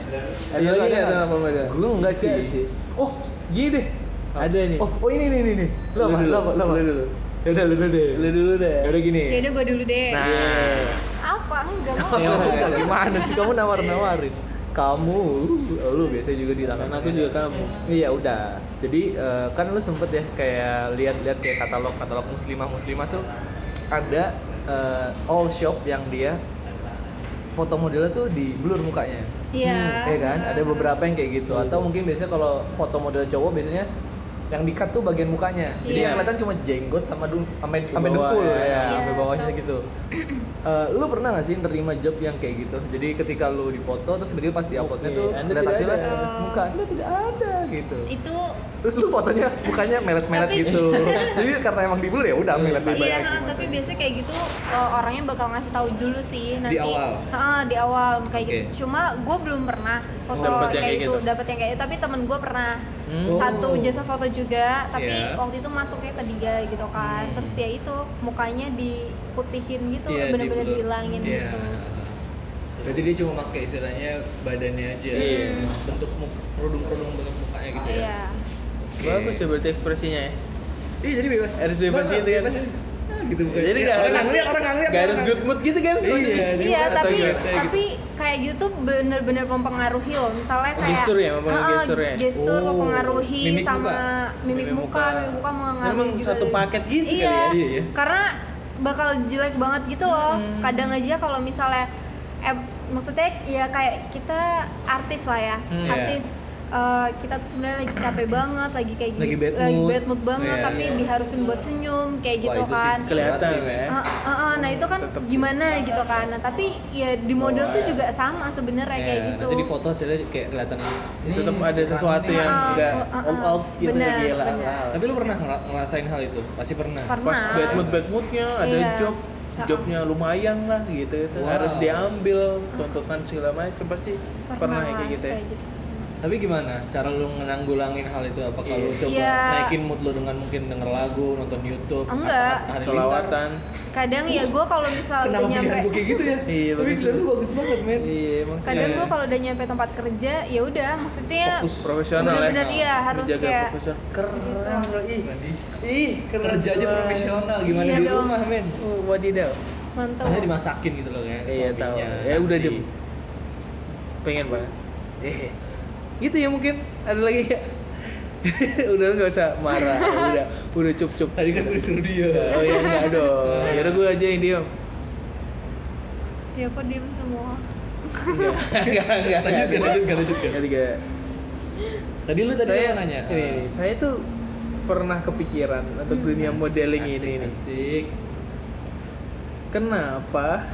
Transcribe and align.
Ada 0.53 0.61
Iya, 0.61 0.69
lagi 0.69 0.77
ada 0.77 0.85
nggak 0.85 0.89
nggak? 0.93 1.09
tentang 1.09 1.29
pembedaan? 1.33 1.69
Gua 1.73 1.89
enggak 1.97 2.13
sih. 2.13 2.63
Oh, 2.93 3.11
gini 3.49 3.69
deh. 3.73 3.85
Ada 4.33 4.59
nih. 4.69 4.77
Oh, 4.77 4.89
oh 4.93 5.09
ini 5.09 5.25
nih 5.27 5.39
nih 5.41 5.53
nih. 5.57 5.69
Lu 5.93 6.01
apa? 6.03 6.17
Lu 6.21 6.35
apa? 6.35 6.49
Lu 6.53 6.61
apa? 6.61 6.73
Lu 6.77 6.83
dulu. 6.85 7.05
Ya 7.43 7.49
udah 7.51 7.63
lu 7.65 7.73
dulu 7.73 7.89
deh. 7.89 8.09
Lu 8.15 8.27
dulu 8.29 8.53
deh. 8.55 8.75
Ya 8.77 8.87
udah 8.87 9.01
gini. 9.01 9.21
ya 9.25 9.37
udah 9.41 9.51
gua 9.51 9.65
dulu 9.65 9.83
deh 9.83 10.09
Nah, 10.13 10.79
apa 11.19 11.57
enggak 11.65 11.95
mau 11.97 12.15
Ya 12.15 12.29
udah, 12.31 12.69
gimana 12.71 13.17
sih 13.19 13.33
kamu 13.33 13.51
nawar-nawarin? 13.51 14.33
Kamu, 14.73 15.17
lu, 15.45 15.53
lu 15.77 16.03
biasa 16.09 16.33
juga 16.33 16.53
di 16.53 16.65
karena 16.65 16.95
aku 16.97 17.09
juga 17.09 17.29
kamu. 17.35 17.61
Iya 17.87 18.07
udah. 18.09 18.43
Jadi 18.81 19.01
eh, 19.11 19.47
kan 19.53 19.65
lu 19.69 19.77
sempet 19.77 20.09
ya 20.11 20.23
kayak 20.33 20.97
lihat-lihat 20.97 21.37
kayak 21.39 21.57
katalog 21.61 21.93
katalog 21.97 22.25
muslimah 22.25 22.65
muslimah 22.67 23.05
tuh 23.07 23.21
ada 24.01 24.23
eh, 24.65 25.09
all 25.29 25.47
shop 25.53 25.83
yang 25.85 26.01
dia 26.09 26.39
foto 27.53 27.77
modelnya 27.77 28.09
tuh 28.09 28.25
di 28.33 28.57
blur 28.57 28.81
mukanya. 28.81 29.21
Iya. 29.53 30.09
Ya 30.09 30.17
kan? 30.17 30.39
Ada 30.41 30.61
beberapa 30.65 31.01
yang 31.05 31.13
kayak 31.13 31.31
gitu. 31.45 31.53
Atau 31.53 31.85
mungkin 31.85 32.09
biasanya 32.09 32.33
kalau 32.33 32.65
foto 32.73 32.97
model 32.97 33.29
cowok 33.29 33.51
biasanya 33.53 33.85
yang 34.53 34.63
di 34.63 34.71
cut 34.71 34.89
tuh 34.93 35.01
bagian 35.01 35.27
mukanya 35.27 35.73
jadi 35.81 35.89
Iya. 35.89 36.03
yang 36.05 36.13
kelihatan 36.15 36.37
cuma 36.37 36.53
jenggot 36.61 37.03
sama 37.03 37.25
dun 37.25 37.41
sama 37.57 37.75
Ke 37.75 37.89
sama 37.89 38.05
bawah, 38.05 38.13
dengkul 38.29 38.43
ya. 38.45 38.53
ya, 38.53 38.63
Iya, 38.63 38.81
sampai 38.93 39.13
bawahnya 39.17 39.47
tahu. 39.47 39.59
gitu 39.59 39.77
Eh, 40.63 40.87
lu 40.95 41.11
pernah 41.11 41.35
gak 41.35 41.43
sih 41.43 41.59
nerima 41.59 41.91
job 41.93 42.15
yang 42.23 42.39
kayak 42.39 42.55
gitu 42.63 42.77
jadi 42.87 43.19
ketika 43.19 43.51
lu 43.51 43.67
dipoto 43.67 44.15
terus 44.15 44.31
tiba-tiba 44.31 44.55
pas 44.55 44.63
di 44.63 44.79
uploadnya 44.79 45.11
Oke, 45.11 45.19
tuh 45.19 45.27
lihat 45.27 45.43
tidak 45.43 45.63
hasilnya 45.67 45.97
ada. 45.99 46.11
muka 46.39 46.61
anda 46.63 46.83
tidak 46.87 47.07
ada 47.11 47.53
gitu 47.67 47.97
itu 48.07 48.37
terus 48.79 48.95
lu 48.95 49.07
fotonya 49.11 49.47
mukanya 49.59 49.97
melet-melet 49.99 50.47
Tapi- 50.47 50.59
gitu 50.63 50.83
jadi 51.35 51.49
karena 51.59 51.79
emang 51.83 51.99
di 51.99 52.07
ya 52.07 52.35
udah 52.39 52.55
melet-melet 52.55 52.95
bebas. 52.95 53.07
iya 53.11 53.19
ha, 53.19 53.43
tapi 53.43 53.63
biasanya 53.67 53.97
kayak 53.99 54.13
gitu 54.23 54.33
uh, 54.71 54.89
orangnya 54.93 55.23
bakal 55.27 55.45
ngasih 55.51 55.71
tahu 55.71 55.87
dulu 55.99 56.19
sih 56.23 56.47
nanti 56.63 56.79
awal? 56.79 57.11
Ha, 57.27 57.43
di 57.67 57.75
awal 57.75 58.11
kayak 58.31 58.45
Oke. 58.47 58.55
gitu 58.55 58.87
cuma 58.87 59.01
gue 59.19 59.37
belum 59.43 59.61
pernah 59.67 59.97
foto 60.23 60.39
Dapet 60.41 60.55
yang 60.55 60.63
kayak 60.63 60.79
kayak 60.79 60.95
gitu 60.95 61.11
gitu? 61.11 61.27
dapat 61.27 61.45
yang 61.47 61.57
kayak 61.59 61.71
gitu 61.71 61.81
tapi 61.83 61.93
temen 61.99 62.21
gue 62.23 62.37
pernah 62.39 62.69
Hmm. 63.13 63.29
Oh. 63.29 63.37
satu 63.37 63.69
jasa 63.77 64.01
foto 64.01 64.25
juga 64.25 64.89
tapi 64.89 65.05
Iya. 65.05 65.37
waktu 65.37 65.61
itu 65.61 65.69
masuknya 65.69 66.11
ke 66.11 66.23
dia 66.27 66.55
gitu 66.65 66.85
kan 66.89 67.23
Hmm. 67.23 67.35
terus 67.37 67.53
ya 67.53 67.69
itu 67.71 67.95
mukanya 68.19 68.67
diputihin 68.73 69.81
gitu 69.91 70.07
Iya, 70.09 70.25
bener-bener 70.27 70.65
di-blur. 70.65 70.77
dihilangin 70.81 71.21
Iya. 71.21 71.29
gitu 71.45 71.59
Berarti 72.83 72.99
dia 72.99 73.15
cuma 73.15 73.31
pakai 73.39 73.59
istilahnya 73.63 74.11
badannya 74.43 74.87
aja, 74.91 75.07
Iya. 75.07 75.47
bentuk 75.87 76.09
kerudung-kerudung 76.53 77.09
bentuk 77.13 77.35
mukanya 77.39 77.69
gitu 77.71 77.87
ya. 77.87 77.95
iya 77.95 78.17
Oke. 78.93 79.05
Bagus 79.05 79.35
ya 79.35 79.45
berarti 79.45 79.67
ekspresinya 79.69 80.19
ya. 80.21 80.31
Iya 80.99 81.13
jadi 81.15 81.27
bebas. 81.29 81.51
Harus 81.55 81.77
bebas 81.77 82.05
gitu 82.09 82.29
kan. 82.29 82.43
bebas. 82.43 82.55
Ah, 83.05 83.21
gitu 83.25 83.41
bukan. 83.45 83.61
Jadi 83.61 83.79
nggak 83.79 83.95
orang 83.95 84.03
harus 84.03 84.11
nggak 84.11 84.25
ngeliat, 84.25 84.47
orang 84.49 84.63
ngeliat. 84.73 84.89
nggak 84.89 85.03
harus 85.03 85.15
orang 85.15 85.27
good 85.29 85.41
mood 85.43 85.59
gitu 85.61 85.79
kan? 85.79 85.95
Iya, 85.95 86.47
iya 86.57 86.79
atau 86.81 86.95
tapi? 86.97 87.15
Kayak 87.15 87.35
tapi 87.61 87.83
kayak 88.23 88.37
gitu 88.45 88.65
bener-bener 88.79 89.43
mempengaruhi 89.45 90.13
loh 90.13 90.31
misalnya 90.31 90.71
Oh, 90.71 90.79
kayak 90.79 90.95
gestur 90.95 91.17
ya, 91.17 91.31
mempengaruhi 91.35 91.67
ah, 91.67 91.77
gestur 91.77 91.99
ya? 91.99 92.13
gestur 92.15 92.55
Oh, 92.55 92.67
mempengaruhi 92.69 93.41
mimik 93.45 93.65
sama 93.67 93.83
muka. 93.83 94.07
mimik 94.41 94.67
muka 94.71 95.05
mimik 95.11 95.31
muka 95.33 95.49
mengaruhi 95.51 95.91
Memang 95.91 96.09
juga 96.13 96.27
satu 96.29 96.45
deh. 96.45 96.53
paket 96.53 96.81
gitu 96.85 97.03
kali 97.03 97.19
iya, 97.19 97.27
ya? 97.27 97.47
Iya, 97.51 97.65
iya. 97.69 97.83
karena 97.91 98.23
bakal 98.79 99.07
jelek 99.27 99.55
banget 99.55 99.81
gitu 99.89 100.05
loh 100.05 100.33
Hmm. 100.33 100.61
kadang 100.61 100.89
aja 100.89 101.13
kalau 101.17 101.39
misalnya 101.39 101.85
eh 102.41 102.55
maksudnya 102.89 103.27
ya 103.45 103.65
kayak 103.67 104.09
kita 104.09 104.41
artis 104.85 105.21
lah 105.23 105.39
ya 105.39 105.57
Hmm, 105.65 105.77
iya. 105.77 105.91
artis 105.93 106.23
eh, 106.73 107.07
kita 107.15 107.35
tuh 107.35 107.47
sebenarnya 107.47 107.77
lagi 107.79 107.93
capek 107.95 108.27
banget 108.27 108.71
lagi 108.73 108.93
kayak 108.95 109.11
gini 109.13 109.21
Lagi 109.23 109.35
bad 109.37 109.53
lagi 109.55 109.75
mood. 109.75 109.87
bad 109.87 110.03
mood 110.03 110.21
banget 110.23 110.47
Iya, 110.51 110.63
tapi 110.63 110.83
iya. 110.83 110.93
diharusin 110.95 111.41
buat 111.43 111.61
senyum 111.61 112.09
kayak 112.19 112.35
Wah, 112.35 112.41
gitu 112.43 112.57
itu 112.57 112.65
sih 112.65 112.83
kan 112.83 112.99
Kelihatan 113.03 113.39
berat 113.39 113.51
sih, 113.53 113.59
ya. 113.63 113.85
Ah, 113.87 114.01
ah, 114.01 114.29
ah, 114.35 114.53
nah 114.55 114.69
itu 114.69 114.85
kan 114.85 114.99
Tetep. 115.03 115.23
gimana 115.27 115.65
gitu 115.79 116.03
kan 116.03 116.25
nah 116.27 116.39
tapi 116.39 116.63
ya 116.91 117.09
di 117.15 117.35
model 117.35 117.65
tuh 117.69 117.83
juga 117.85 118.05
sama 118.11 118.45
sebenarnya 118.49 118.97
kayak 118.99 119.13
Iya, 119.15 119.29
gitu 119.29 119.45
Nanti 119.45 119.55
di 119.55 119.67
foto 119.67 119.85
hasilnya 119.87 120.17
kayak 120.27 120.47
kelihatan. 120.49 120.77
ini 121.21 121.33
Tetap 121.35 121.55
ada 121.63 121.81
sesuatu 121.85 122.27
ini. 122.27 122.37
yang 122.37 122.49
Ah, 122.49 122.65
enggak 122.67 122.91
ah, 122.91 123.05
ah, 123.13 123.21
all 123.23 123.37
ah. 123.37 123.51
out 123.51 123.63
gitu 123.75 123.89
Benar, 123.91 124.15
gila. 124.19 124.45
benar. 124.47 124.85
Tapi 124.91 125.03
lu 125.03 125.13
pernah 125.15 125.35
ngera- 125.35 125.63
ngerasain 125.67 126.05
hal 126.05 126.21
itu? 126.23 126.39
Pasti 126.53 126.73
pernah. 126.73 127.03
Pernah. 127.03 127.25
Pas 127.27 127.41
bad 127.53 127.69
mood 127.71 127.87
bad 127.89 128.05
moodnya 128.09 128.47
ada 128.57 128.75
Iya. 128.75 128.91
job 128.97 129.15
Ah. 129.53 129.69
jobnya 129.69 130.01
lumayan 130.01 130.65
lah 130.65 130.81
gitu 130.83 131.13
gitu 131.19 131.37
Wow. 131.37 131.53
harus 131.53 131.73
diambil 131.77 132.39
tuntutan 132.73 133.21
segala 133.23 133.53
macam 133.53 133.85
pasti 133.85 134.17
pernah, 134.49 134.81
ya 134.81 134.93
kayak 134.95 135.09
gitu 135.13 135.25
ya 135.27 135.37
gitu. 135.45 135.65
Tapi 136.23 136.39
gimana 136.39 136.79
cara 136.87 137.11
lu 137.11 137.27
menanggulangin 137.29 138.07
hal 138.07 138.23
itu? 138.23 138.39
Apa 138.39 138.63
kalau 138.63 138.79
lu 138.81 138.89
Iya. 138.89 138.99
coba 139.03 139.11
Iya. 139.11 139.35
naikin 139.51 139.81
mood 139.83 139.99
lu 139.99 140.15
dengan 140.15 140.39
mungkin 140.39 140.61
denger 140.65 140.87
lagu, 140.87 141.35
nonton 141.35 141.59
YouTube, 141.61 142.07
Enggak. 142.07 142.63
selawatan 142.79 143.49
kadang 143.91 144.25
ya 144.25 144.47
gue 144.47 144.63
kalau 144.65 144.87
misal 144.89 145.21
udah 145.27 145.41
nyampe 145.45 145.75
gue 145.77 145.91
kayak 145.91 146.07
gitu 146.07 146.23
ya? 146.23 146.37
Iya, 146.43 146.71
Tapi 146.73 146.91
pilihan 146.95 147.13
lu 147.13 147.23
bagus 147.29 147.51
banget, 147.51 147.79
men. 147.83 148.01
iya 148.01 148.39
sih 148.41 148.63
kadang 148.63 148.87
Iya. 148.87 148.95
gue 148.95 149.05
kalau 149.05 149.23
udah 149.23 149.39
nyampe 149.43 149.63
tempat 149.67 149.89
kerja 149.93 150.33
ya 150.47 150.61
udah 150.63 150.89
maksudnya 150.97 151.45
Fokus. 151.59 151.75
profesional 151.77 152.23
ya 152.23 152.33
bener-bener 152.33 152.67
iya 152.71 152.93
harus 153.03 153.21
menjaga 153.21 153.43
kayak 153.45 153.65
profesional 153.67 153.99
keren 154.09 154.81
Gitu. 155.03 155.11
ih 155.11 155.21
ih 155.85 156.11
keren 156.25 156.45
Kerja 156.49 156.69
aja 156.73 156.85
profesional 156.89 157.57
gimana 157.61 157.85
Iya 157.85 157.97
di 157.97 158.05
dong. 158.07 158.17
rumah, 158.23 158.41
men? 158.43 158.65
oh, 158.79 158.99
wadidaw 159.05 159.51
mantap 159.93 160.23
Karena 160.25 160.39
dimasakin 160.41 160.91
gitu 160.95 161.09
loh 161.11 161.21
kayak 161.21 161.41
iya 161.45 161.69
tahu 161.75 161.95
ya 161.99 162.35
udah 162.39 162.57
diem 162.57 162.77
pengen 164.23 164.45
banget 164.47 164.71
eh 165.21 165.51
gitu 166.19 166.35
ya 166.35 166.49
mungkin. 166.49 166.75
Ada 167.03 167.21
lagi? 167.21 167.43
Ya 167.47 167.59
udah 168.95 169.07
nggak 169.15 169.29
usah 169.31 169.55
marah. 169.63 169.97
Udah 170.03 170.45
udah 170.75 170.91
cup 170.99 171.11
cup 171.15 171.29
Tadi 171.31 171.49
kan 171.55 171.63
gue 171.63 171.79
disuruh 171.79 172.03
dia. 172.03 172.27
oh 172.53 172.61
iya 172.61 172.75
enggak 172.75 173.03
dong. 173.09 173.63
Ya 173.71 173.79
udah 173.81 173.93
gue 173.93 174.05
aja 174.09 174.25
yang 174.27 174.41
diem 174.41 174.65
ya 176.53 176.67
kok 176.69 176.83
diem 176.85 177.05
semua? 177.17 177.57
Enggak 178.13 178.53
enggak 178.85 179.07
enggak 179.17 179.41
Lanjutkan, 179.41 179.79
lanjutkan, 179.81 180.15
lanjutkan. 180.21 180.51
ketiga 180.53 180.85
Tadi 182.23 182.39
lu 182.39 182.53
tadi 182.53 182.69
saya 182.69 182.89
nanya? 182.93 183.19
ini, 183.27 183.41
ini, 183.41 183.63
saya 183.67 183.93
tuh 183.97 184.21
pernah 184.83 185.19
kepikiran 185.19 185.83
untuk 185.97 186.19
dunia 186.21 186.53
modeling 186.53 187.03
Asik, 187.03 187.19
ini. 187.19 187.31
nih 187.41 187.49
Asik. 187.49 188.05
kenapa 189.71 190.67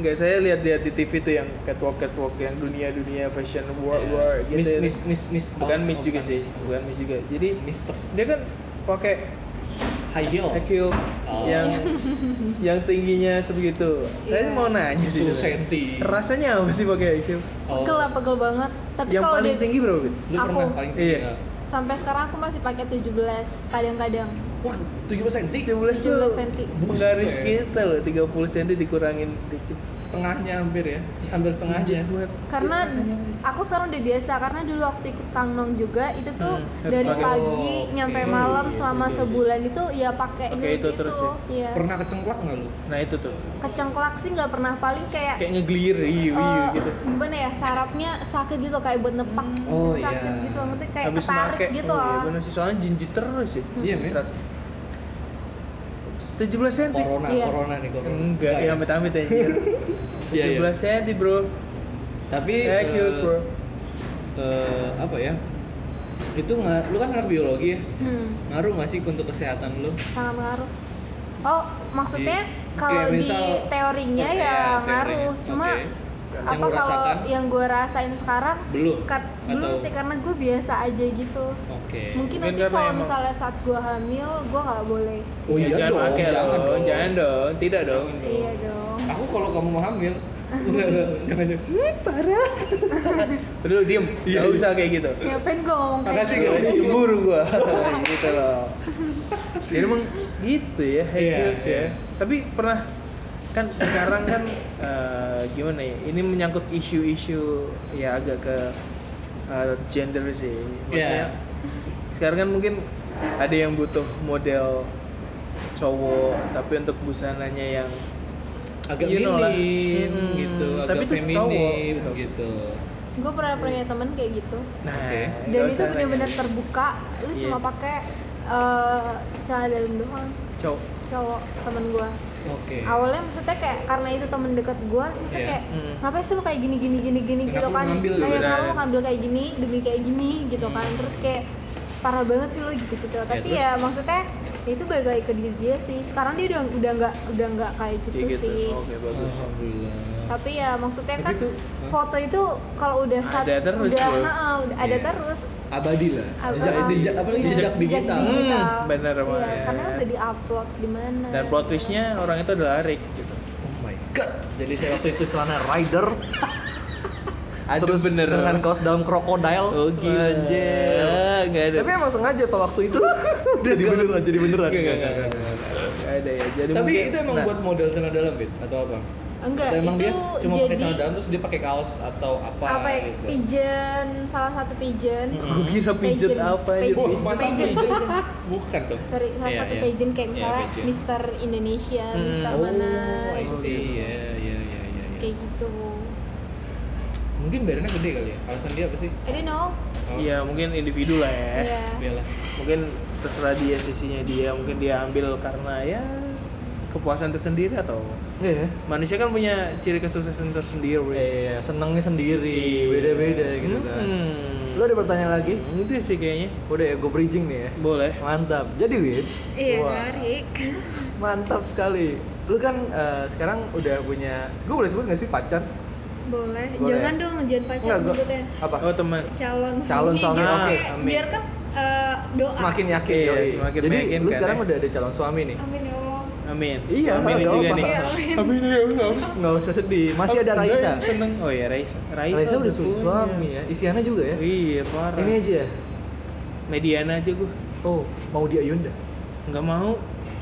nggak 0.00 0.16
saya 0.16 0.40
lihat-lihat 0.40 0.80
di 0.80 0.92
TV 0.94 1.12
tuh 1.18 1.32
yang 1.34 1.48
catwalk 1.62 1.96
catwalk 1.96 2.32
yang 2.36 2.56
dunia-dunia 2.56 3.28
fashion 3.28 3.62
war 3.78 4.00
war 4.08 4.40
gitu 4.44 4.56
Miss, 4.56 4.70
ya. 4.70 4.80
miss, 4.80 4.96
miss, 5.04 5.22
miss. 5.28 5.46
bukan 5.52 5.78
oh, 5.78 5.86
miss 5.86 5.96
oh, 5.96 6.02
juga 6.02 6.18
bukan 6.18 6.28
sih 6.28 6.38
miss. 6.40 6.44
bukan 6.62 6.80
miss 6.82 6.98
juga 6.98 7.16
jadi 7.26 7.48
Mister 7.60 7.94
dia 8.10 8.24
kan 8.26 8.40
pakai 8.82 9.14
high 10.10 10.26
heel. 10.26 10.48
high 10.48 10.66
heels 10.66 10.98
Oh. 11.22 11.46
yang 11.46 11.68
yang 12.58 12.78
tingginya 12.82 13.38
sebegitu 13.38 14.02
saya 14.24 14.42
Iya. 14.42 14.50
mau 14.50 14.66
nanya 14.66 14.98
sih 15.04 15.22
10 15.22 15.30
sebenarnya. 15.30 15.62
senti. 15.62 15.82
rasanya 16.02 16.48
apa 16.58 16.70
sih 16.72 16.82
pakai 16.82 17.06
high 17.12 17.24
heel 17.24 17.40
Oh. 17.64 17.76
pegel 17.78 17.96
pegel 18.10 18.36
banget 18.36 18.70
tapi 18.96 19.08
yang 19.12 19.22
kalau 19.22 19.36
paling 19.36 19.46
dia 19.46 19.62
tinggi 19.62 19.78
berapa 19.78 19.98
Bin? 20.00 20.14
Lu 20.26 20.34
Aku. 20.34 20.46
pernah 20.50 20.74
paling 20.74 20.92
tinggi 20.92 21.06
Iya. 21.06 21.18
nggak? 21.22 21.36
sampai 21.70 21.94
sekarang 21.96 22.22
aku 22.24 22.36
masih 22.36 22.60
pakai 22.60 22.84
17 22.84 23.46
kadang-kadang 23.68 24.28
Wah, 24.60 24.76
17 25.06 25.32
cm? 25.32 25.46
17 25.54 25.70
tuh 25.96 26.18
17 26.18 26.34
senti. 26.34 26.64
penggaris 26.66 27.30
Buset. 27.30 27.46
kita 27.46 27.80
loh 27.80 27.98
30 28.02 28.46
cm 28.50 28.66
dikurangin 28.76 29.30
dikit 29.46 29.78
Setengahnya 30.10 30.54
hampir 30.58 30.84
ya? 30.84 31.00
Hampir 31.30 31.50
setengahnya. 31.54 32.02
Buat 32.04 32.30
karena 32.50 32.78
aku 33.40 33.60
sekarang 33.62 33.86
udah 33.88 34.02
biasa 34.02 34.32
karena 34.36 34.60
dulu 34.66 34.82
waktu 34.82 35.06
ikut 35.08 35.28
Kang 35.30 35.50
Nong 35.54 35.78
juga 35.78 36.10
itu 36.12 36.30
tuh 36.34 36.58
Hmm, 36.58 36.66
dari 36.84 37.06
pagi 37.08 37.70
Oh, 37.80 37.94
nyampe 37.94 38.20
oke. 38.20 38.28
malam 38.28 38.66
Iya, 38.66 38.76
selama 38.76 39.06
betul. 39.06 39.16
sebulan 39.16 39.60
itu 39.62 39.82
ya 39.94 40.10
pakai 40.12 40.46
heels 40.52 40.66
itu 40.74 40.88
itu, 40.88 40.98
terus 40.98 41.14
ya? 41.14 41.30
Iya. 41.46 41.70
Pernah 41.72 41.94
kecengklak 41.96 42.38
nggak 42.40 42.56
lu? 42.56 42.68
nah 42.82 42.98
itu 42.98 43.14
tuh 43.16 43.34
kecengklak 43.60 44.14
sih 44.18 44.28
nggak 44.30 44.50
pernah 44.50 44.72
paling 44.76 45.06
kayak 45.08 45.34
kayak 45.38 45.52
ngegelir 45.54 45.96
iya 46.00 46.10
iya 46.10 46.32
eh, 46.34 46.66
gitu 46.74 46.90
gimana 47.06 47.36
ya 47.38 47.50
sarafnya 47.54 48.10
sakit 48.26 48.58
gitu 48.58 48.76
kayak 48.76 48.98
buat 48.98 49.14
nepak 49.14 49.46
Oh, 49.64 49.94
sakit 49.94 50.26
iya. 50.28 50.44
gitu 50.44 50.58
ngerti 50.60 50.86
kayak 50.90 51.06
Habis 51.06 51.22
ketarik 51.24 51.58
make, 51.60 51.70
gitu 51.72 51.94
oh, 51.94 52.02
iya, 52.02 52.10
loh 52.10 52.22
bener 52.26 52.40
sih 52.42 52.50
soalnya 52.50 52.76
jinjit 52.82 53.10
terus 53.12 53.50
ya 53.54 53.62
Iya, 53.80 53.94
men. 53.96 54.26
Berat. 56.40 56.72
17 56.72 56.72
cm 56.72 56.92
Corona, 56.96 57.28
Iya. 57.28 57.44
corona 57.46 57.74
nih 57.76 57.90
corona. 57.90 58.16
enggak 58.16 58.56
ya 58.56 58.70
amit 58.72 58.88
amit 58.88 59.12
ya 59.12 59.24
Iya, 60.30 60.44
iya. 60.56 60.72
17 60.72 60.80
cm 60.80 61.08
bro 61.14 61.36
Tapi 62.26 62.54
eh 62.62 62.82
eh, 62.88 63.12
bro 63.14 63.36
eh, 64.38 64.88
apa 64.96 65.16
ya? 65.18 65.34
Itu 66.32 66.52
nggak, 66.54 66.80
lu 66.88 66.96
kan 66.96 67.08
anak 67.10 67.26
biologi 67.26 67.74
ya? 67.74 67.78
hmm, 67.98 68.26
Ngaruh 68.48 68.70
nggak 68.72 68.88
sih 68.88 68.98
untuk 69.02 69.26
kesehatan 69.26 69.70
lu? 69.80 69.90
sangat 70.10 70.36
ngaruh 70.36 70.70
oh 71.40 71.62
maksudnya 71.90 72.44
kalau 72.76 73.08
di 73.08 73.24
teorinya 73.66 74.28
Oke, 74.28 74.36
ya 74.36 74.44
teorinya. 74.44 74.84
ngaruh 74.86 75.32
cuma 75.42 75.68
Oke. 75.70 75.84
Yang 76.30 76.46
apa 76.46 76.54
lu 76.56 76.70
kalau 76.70 76.94
rasakan? 76.96 77.16
yang 77.26 77.44
gue 77.46 77.64
rasain 77.66 78.12
sekarang 78.16 78.56
Belum. 78.70 78.96
Kar- 79.02 79.30
belum 79.42 79.58
Atau- 79.66 79.78
sih 79.78 79.90
karena 79.90 80.14
gue 80.16 80.34
biasa 80.36 80.72
aja 80.80 81.04
gitu 81.06 81.46
Oke. 81.68 82.02
mungkin 82.12 82.38
Mungkin 82.38 82.38
nanti 82.40 82.62
kalau 82.68 82.92
misalnya 82.94 83.34
saat 83.34 83.56
gue 83.60 83.74
hamil 83.76 84.28
gue 84.44 84.60
nggak 84.60 84.84
boleh 84.84 85.20
Oh 85.44 85.56
iya 85.56 85.68
jangan 85.72 85.90
dong, 85.90 86.00
pakai 86.04 86.22
jangan 86.24 86.46
dong, 86.46 86.62
dong. 86.62 86.82
jangan 86.84 87.10
dong 87.14 87.50
tidak 87.56 87.82
dong 87.84 88.06
iya 88.20 88.50
dong 88.56 88.98
Aku 89.10 89.24
kalau 89.28 89.48
kamu 89.50 89.68
mau 89.68 89.82
hamil, 89.82 90.14
jangan 91.26 91.44
jangan. 91.48 91.62
Terus 93.60 93.82
diem, 93.84 94.04
Iya, 94.22 94.38
gak 94.38 94.46
iya. 94.46 94.54
usah 94.54 94.70
kayak 94.72 94.90
gitu 94.92 95.10
ngapain 95.20 95.58
gue 95.60 95.74
ngomong 95.74 96.00
kayak 96.00 96.14
Makasih, 96.16 96.36
gitu 96.36 96.50
Kak. 96.52 96.74
Cemburu 96.76 97.16
gua 97.24 97.42
gitu 98.06 98.28
loh 98.30 98.62
Jadi 99.66 99.76
emang 99.80 100.02
gitu 100.40 100.82
ya, 100.82 101.04
high 101.04 101.20
Iya, 101.20 101.36
heels 101.40 101.62
ya 101.62 101.70
iya. 101.70 101.84
Tapi 102.16 102.34
pernah 102.48 102.78
kan 103.50 103.66
sekarang 103.72 104.22
kan 104.24 104.42
eh, 104.80 105.42
gimana 105.50 105.80
ya 105.80 105.96
ini 106.04 106.20
menyangkut 106.20 106.64
isu-isu 106.70 107.68
ya 107.92 108.16
agak 108.16 108.40
ke 108.40 108.56
eh, 109.46 109.74
gender 109.88 110.24
sih 110.30 110.54
maksudnya 110.86 111.08
Iya. 111.22 111.26
sekarang 112.16 112.38
kan 112.38 112.48
mungkin 112.50 112.74
ada 113.36 113.52
yang 113.52 113.72
butuh 113.74 114.06
model 114.22 114.84
cowok 115.76 116.36
tapi 116.52 116.72
untuk 116.78 116.96
busananya 117.02 117.66
yang 117.82 117.90
agak 118.86 119.06
You 119.06 119.20
know 119.20 119.36
lah. 119.36 119.50
minim 119.50 120.10
Mm-mm. 120.10 120.32
gitu, 120.34 120.68
agak 120.78 120.88
Tapi 120.90 121.04
itu 121.04 121.12
feminim 121.14 121.36
cowok, 121.36 121.72
gitu. 121.84 122.08
gitu. 122.16 122.50
gue 123.10 123.32
pernah 123.34 123.54
punya 123.54 123.82
temen 123.84 124.08
kayak 124.14 124.30
gitu 124.34 124.58
nah 124.80 124.94
nggak 124.96 125.28
dan 125.50 125.62
itu 125.68 125.82
benar-benar 125.84 126.30
terbuka 126.30 126.88
lu 127.20 127.32
Iya. 127.32 127.40
cuma 127.42 127.58
pakai 127.60 127.96
eh, 128.46 129.12
celana 129.42 129.66
dalam 129.68 129.92
doang 129.94 130.28
cowok 130.56 130.80
cowok 131.06 131.40
temen 131.60 131.84
gue 131.90 132.08
Oke. 132.46 132.76
awalnya 132.82 133.20
maksudnya 133.20 133.52
kayak 133.54 133.78
karena 133.84 134.08
itu 134.10 134.26
temen 134.26 134.50
deket 134.52 134.78
gue 134.82 135.06
maksudnya 135.12 135.38
Iya. 135.38 135.48
kayak 135.50 135.62
Hmm. 135.66 135.94
ngapain 136.00 136.22
sih 136.22 136.34
lu 136.34 136.42
kayak 136.42 136.58
gini 136.58 136.76
gini 136.76 136.98
gini 136.98 137.20
gini 137.20 137.42
Kenapa 137.44 137.52
gitu 137.52 137.66
lu 137.66 137.70
kan 137.70 137.86
ngambil 137.86 138.12
nah, 138.12 138.20
ya 138.20 138.30
gitu? 138.30 138.42
kenapa 138.42 138.62
lu 138.62 138.74
ngambil 138.74 139.00
kayak 139.02 139.18
gini 139.20 139.44
demi 139.56 139.78
kayak 139.80 140.00
gini 140.02 140.30
gitu 140.48 140.66
Hmm. 140.66 140.74
kan 140.74 140.88
terus 140.94 141.14
kayak 141.18 141.42
parah 142.00 142.24
banget 142.24 142.48
sih 142.50 142.60
lo 142.60 142.72
gitu 142.72 142.94
gitu 142.96 143.16
tapi 143.20 143.44
terus? 143.44 143.54
ya 143.54 143.68
maksudnya 143.76 144.20
ya 144.60 144.70
itu 144.70 144.84
balik 144.84 145.06
lagi 145.06 145.22
ke 145.22 145.32
diri 145.32 145.52
dia 145.54 145.76
sih 145.78 145.98
sekarang 146.02 146.32
dia 146.34 146.46
udah 146.48 146.62
udah 146.70 146.92
nggak 146.94 147.14
udah 147.30 147.46
nggak 147.50 147.72
kayak 147.76 147.96
gitu, 147.98 148.08
Kayak 148.14 148.28
gitu. 148.30 148.40
sih 148.42 148.64
Oke, 148.70 148.94
bagus. 148.98 149.32
Alhamdulillah. 149.34 149.92
tapi 150.26 150.50
ya 150.54 150.70
maksudnya 150.74 151.14
Tapi 151.14 151.26
kan 151.26 151.34
itu- 151.36 151.56
foto 151.88 152.16
itu 152.18 152.40
kalau 152.76 152.96
udah 153.02 153.20
Ada 153.20 153.32
sat- 153.34 153.62
terus, 153.62 153.80
udah 153.84 154.00
ha-ha, 154.22 154.48
udah 154.62 154.76
ada 154.78 154.88
Iya. 154.90 155.04
terus 155.04 155.40
abadi 155.70 156.08
lah. 156.12 156.28
Ab- 156.36 156.52
Jejak, 156.52 156.72
ah, 156.72 156.86
jejak 156.88 157.14
apa 157.14 157.28
lagi 157.28 157.40
iya, 157.40 157.50
jejak 157.52 157.74
digital. 157.76 158.16
Hmm, 158.16 158.28
digital. 158.28 158.64
bener, 158.84 159.14
iya, 159.14 159.24
Maya. 159.24 159.56
karena 159.64 159.82
udah 159.88 160.06
diupload 160.06 160.68
di 160.74 160.88
mana 160.88 161.26
Dan 161.30 161.42
plot 161.46 161.64
twistnya 161.64 162.04
orang 162.16 162.36
itu 162.38 162.50
adalah 162.52 162.76
Rick 162.82 163.00
gitu. 163.14 163.34
Oh 163.60 163.74
my 163.80 163.94
god. 164.12 164.30
Jadi 164.56 164.72
saya 164.74 164.90
waktu 164.92 165.08
itu 165.10 165.24
celana 165.26 165.56
rider 165.64 166.06
Aduh 167.70 167.86
terus 167.86 168.02
bener. 168.02 168.26
dengan 168.26 168.58
kaos 168.58 168.82
dalam 168.82 169.06
krokodil. 169.06 169.66
Oh 169.70 169.94
gila. 169.94 170.26
Anjir. 170.26 171.06
Enggak 171.46 171.64
ada. 171.64 171.76
Tapi 171.78 171.90
emang 171.94 172.10
sengaja 172.10 172.44
pak 172.44 172.60
waktu 172.60 172.80
itu. 172.90 172.98
jadi 173.66 173.82
beneran, 173.86 174.20
jadi 174.20 174.38
beneran. 174.40 174.70
Ada 176.02 176.30
ya. 176.34 176.46
Jadi 176.50 176.70
Tapi 176.74 176.82
mungkin- 176.90 177.06
itu 177.06 177.16
emang 177.16 177.36
nah, 177.36 177.46
buat 177.46 177.58
model 177.62 177.86
celana 177.94 178.10
dalam, 178.10 178.34
Bit? 178.34 178.50
Atau 178.58 178.78
apa? 178.82 178.98
Enggak 179.40 179.68
Atau 179.68 179.80
emang 179.80 179.96
itu 179.96 180.02
dia 180.02 180.12
cuma 180.38 180.54
pakai 180.54 180.66
jadi 180.66 180.76
celana 180.76 180.96
dalam 180.96 181.12
terus 181.12 181.28
dia 181.28 181.40
pakai 181.40 181.60
kaos 181.60 181.90
atau 181.98 182.32
apa, 182.38 182.64
apa 182.66 182.88
ya 182.88 182.98
gitu? 183.02 183.22
pigeon 183.24 184.06
salah 184.26 184.52
satu 184.54 184.72
pigeon 184.76 185.28
Mm-mm. 185.30 185.50
Gua 185.50 185.64
kira 185.66 185.92
pijet 185.94 186.30
apa 186.36 186.70
aja 186.70 186.82
pigeon 186.84 187.10
Oh, 187.10 187.32
pigeon 187.32 187.50
pigeon? 187.50 187.70
pigeon 187.74 188.02
Bukan 188.46 188.82
dong. 188.86 189.02
sorry 189.06 189.28
salah 189.34 189.48
Iya, 189.48 189.60
satu 189.60 189.74
iya. 189.74 189.82
pigeon 189.82 190.10
kayak 190.10 190.28
Iya, 190.28 190.34
misalnya 190.34 190.64
pigeon. 190.66 190.84
Mister 190.86 191.20
Indonesia 191.40 192.06
Hmm. 192.10 192.24
Mister 192.24 192.50
Oh, 192.50 192.60
mana 192.60 192.92
I 193.30 193.42
gitu. 193.42 193.56
see. 193.56 193.80
Ya, 193.96 194.14
ya, 194.36 194.56
ya, 194.58 194.58
ya, 194.60 194.80
ya. 194.86 195.04
kayak 195.18 195.34
gitu 195.36 195.70
Mungkin 197.40 197.60
badannya 197.64 197.90
gede 197.90 198.10
kali 198.12 198.28
ya. 198.30 198.38
Alasan 198.46 198.70
dia 198.70 198.84
apa 198.84 198.96
sih? 198.96 199.10
I 199.24 199.30
don't 199.32 199.44
know 199.44 199.72
Oh, 200.06 200.18
Iya, 200.18 200.42
mungkin 200.42 200.74
individu 200.74 201.16
lah 201.16 201.30
ya. 201.30 201.52
Iya. 201.62 201.80
Iyalah. 201.96 202.24
Mungkin 202.58 202.80
terserah 203.20 203.54
dia 203.54 203.76
sisinya 203.78 204.20
dia, 204.22 204.48
mungkin 204.50 204.76
dia 204.76 204.94
ambil 205.00 205.38
karena 205.38 205.74
ya 205.82 206.02
kepuasan 206.90 207.30
tersendiri 207.30 207.72
atau 207.72 208.02
Iya. 208.38 208.66
manusia 208.84 209.14
kan 209.14 209.28
punya 209.28 209.54
ciri 209.78 209.96
kesuksesan 209.96 210.50
tersendiri. 210.50 211.14
Eh, 211.14 211.56
senengnya 211.60 212.00
sendiri, 212.00 212.60
beda-beda 212.88 213.46
gitu 213.56 213.78
kan. 213.80 213.96
Hmm. 213.96 214.32
Lo 214.72 214.82
ada 214.82 214.96
pertanyaan 214.96 215.32
lagi? 215.36 215.54
Udah 215.72 216.00
sih 216.00 216.14
kayaknya. 216.14 216.48
Udah 216.66 216.84
ya, 216.84 216.94
gue 216.96 217.10
bridging 217.10 217.44
nih 217.46 217.58
ya. 217.60 217.70
Boleh. 217.76 218.10
Mantap. 218.16 218.66
Jadi 218.74 218.94
Wid, 218.96 219.26
iya 219.54 219.76
menarik 219.78 220.46
mantap 221.16 221.62
sekali. 221.64 222.16
Lu 222.44 222.56
kan 222.56 222.76
eh, 222.88 223.24
sekarang 223.28 223.70
udah 223.70 224.02
punya, 224.02 224.34
gue 224.60 224.74
boleh 224.74 224.88
sebut 224.88 225.04
gak 225.04 225.16
sih 225.16 225.26
pacar? 225.26 225.62
boleh 226.22 226.62
Boleh. 226.72 226.86
jangan 226.86 227.14
dong 227.16 227.34
jangan 227.44 227.64
pacar 227.66 227.82
Enggak, 227.82 227.98
gua- 227.98 228.14
nyebutnya 228.14 228.40
Apa? 228.60 228.76
Oh 228.80 228.94
teman. 228.94 229.22
calon 229.34 229.74
Calon 229.82 230.14
suami, 230.14 230.38
oke, 230.38 230.62
kayak- 230.62 230.86
amin. 230.88 231.04
biar 231.04 231.26
kan 231.26 231.42
eh, 231.72 232.14
doa 232.36 232.50
Semakin 232.52 232.86
yakin. 232.88 233.14
Iya, 233.16 233.26
yoi. 233.26 233.48
semakin 233.52 233.80
Jadi 233.80 233.90
meyakinkan 233.90 234.20
lu 234.20 234.30
sekarang 234.30 234.56
ya. 234.56 234.62
udah 234.62 234.74
ada 234.76 234.88
calon 234.88 235.12
suami 235.12 235.40
nih. 235.44 235.56
amin 235.58 235.82
ya 235.82 235.92
Allah 235.92 236.09
Amin. 236.50 236.78
Iya, 236.84 237.12
Amin 237.16 237.34
nggak 237.36 237.46
juga 237.46 237.54
apa-apa. 237.62 237.78
nih. 237.78 237.84
Iya, 237.86 238.00
amin. 238.02 238.34
Amin 238.36 238.58
ya 238.60 238.78
Allah. 238.80 239.14
Nggak 239.32 239.52
usah 239.56 239.72
sedih. 239.72 240.08
Masih 240.12 240.38
ada 240.38 240.52
Enggak, 240.52 240.66
Raisa. 240.66 240.90
Seneng. 241.00 241.32
Oh 241.38 241.50
ya 241.50 241.66
Raisa. 241.66 241.98
Raisa, 242.10 242.36
Raisa 242.36 242.54
udah 242.56 242.72
punya. 242.72 242.96
suami 242.98 243.48
ya. 243.50 243.62
Isyana 243.66 244.00
juga 244.00 244.22
ya. 244.24 244.36
Iya 244.36 244.82
parah. 244.84 245.16
Ini 245.16 245.32
aja 245.36 245.52
ya. 245.56 245.66
Mediana 246.66 247.12
aja 247.16 247.30
gua. 247.32 247.50
Oh, 247.82 248.02
mau 248.28 248.44
dia 248.44 248.60
Yunda. 248.60 248.90
Nggak 249.46 249.64
mau. 249.64 249.94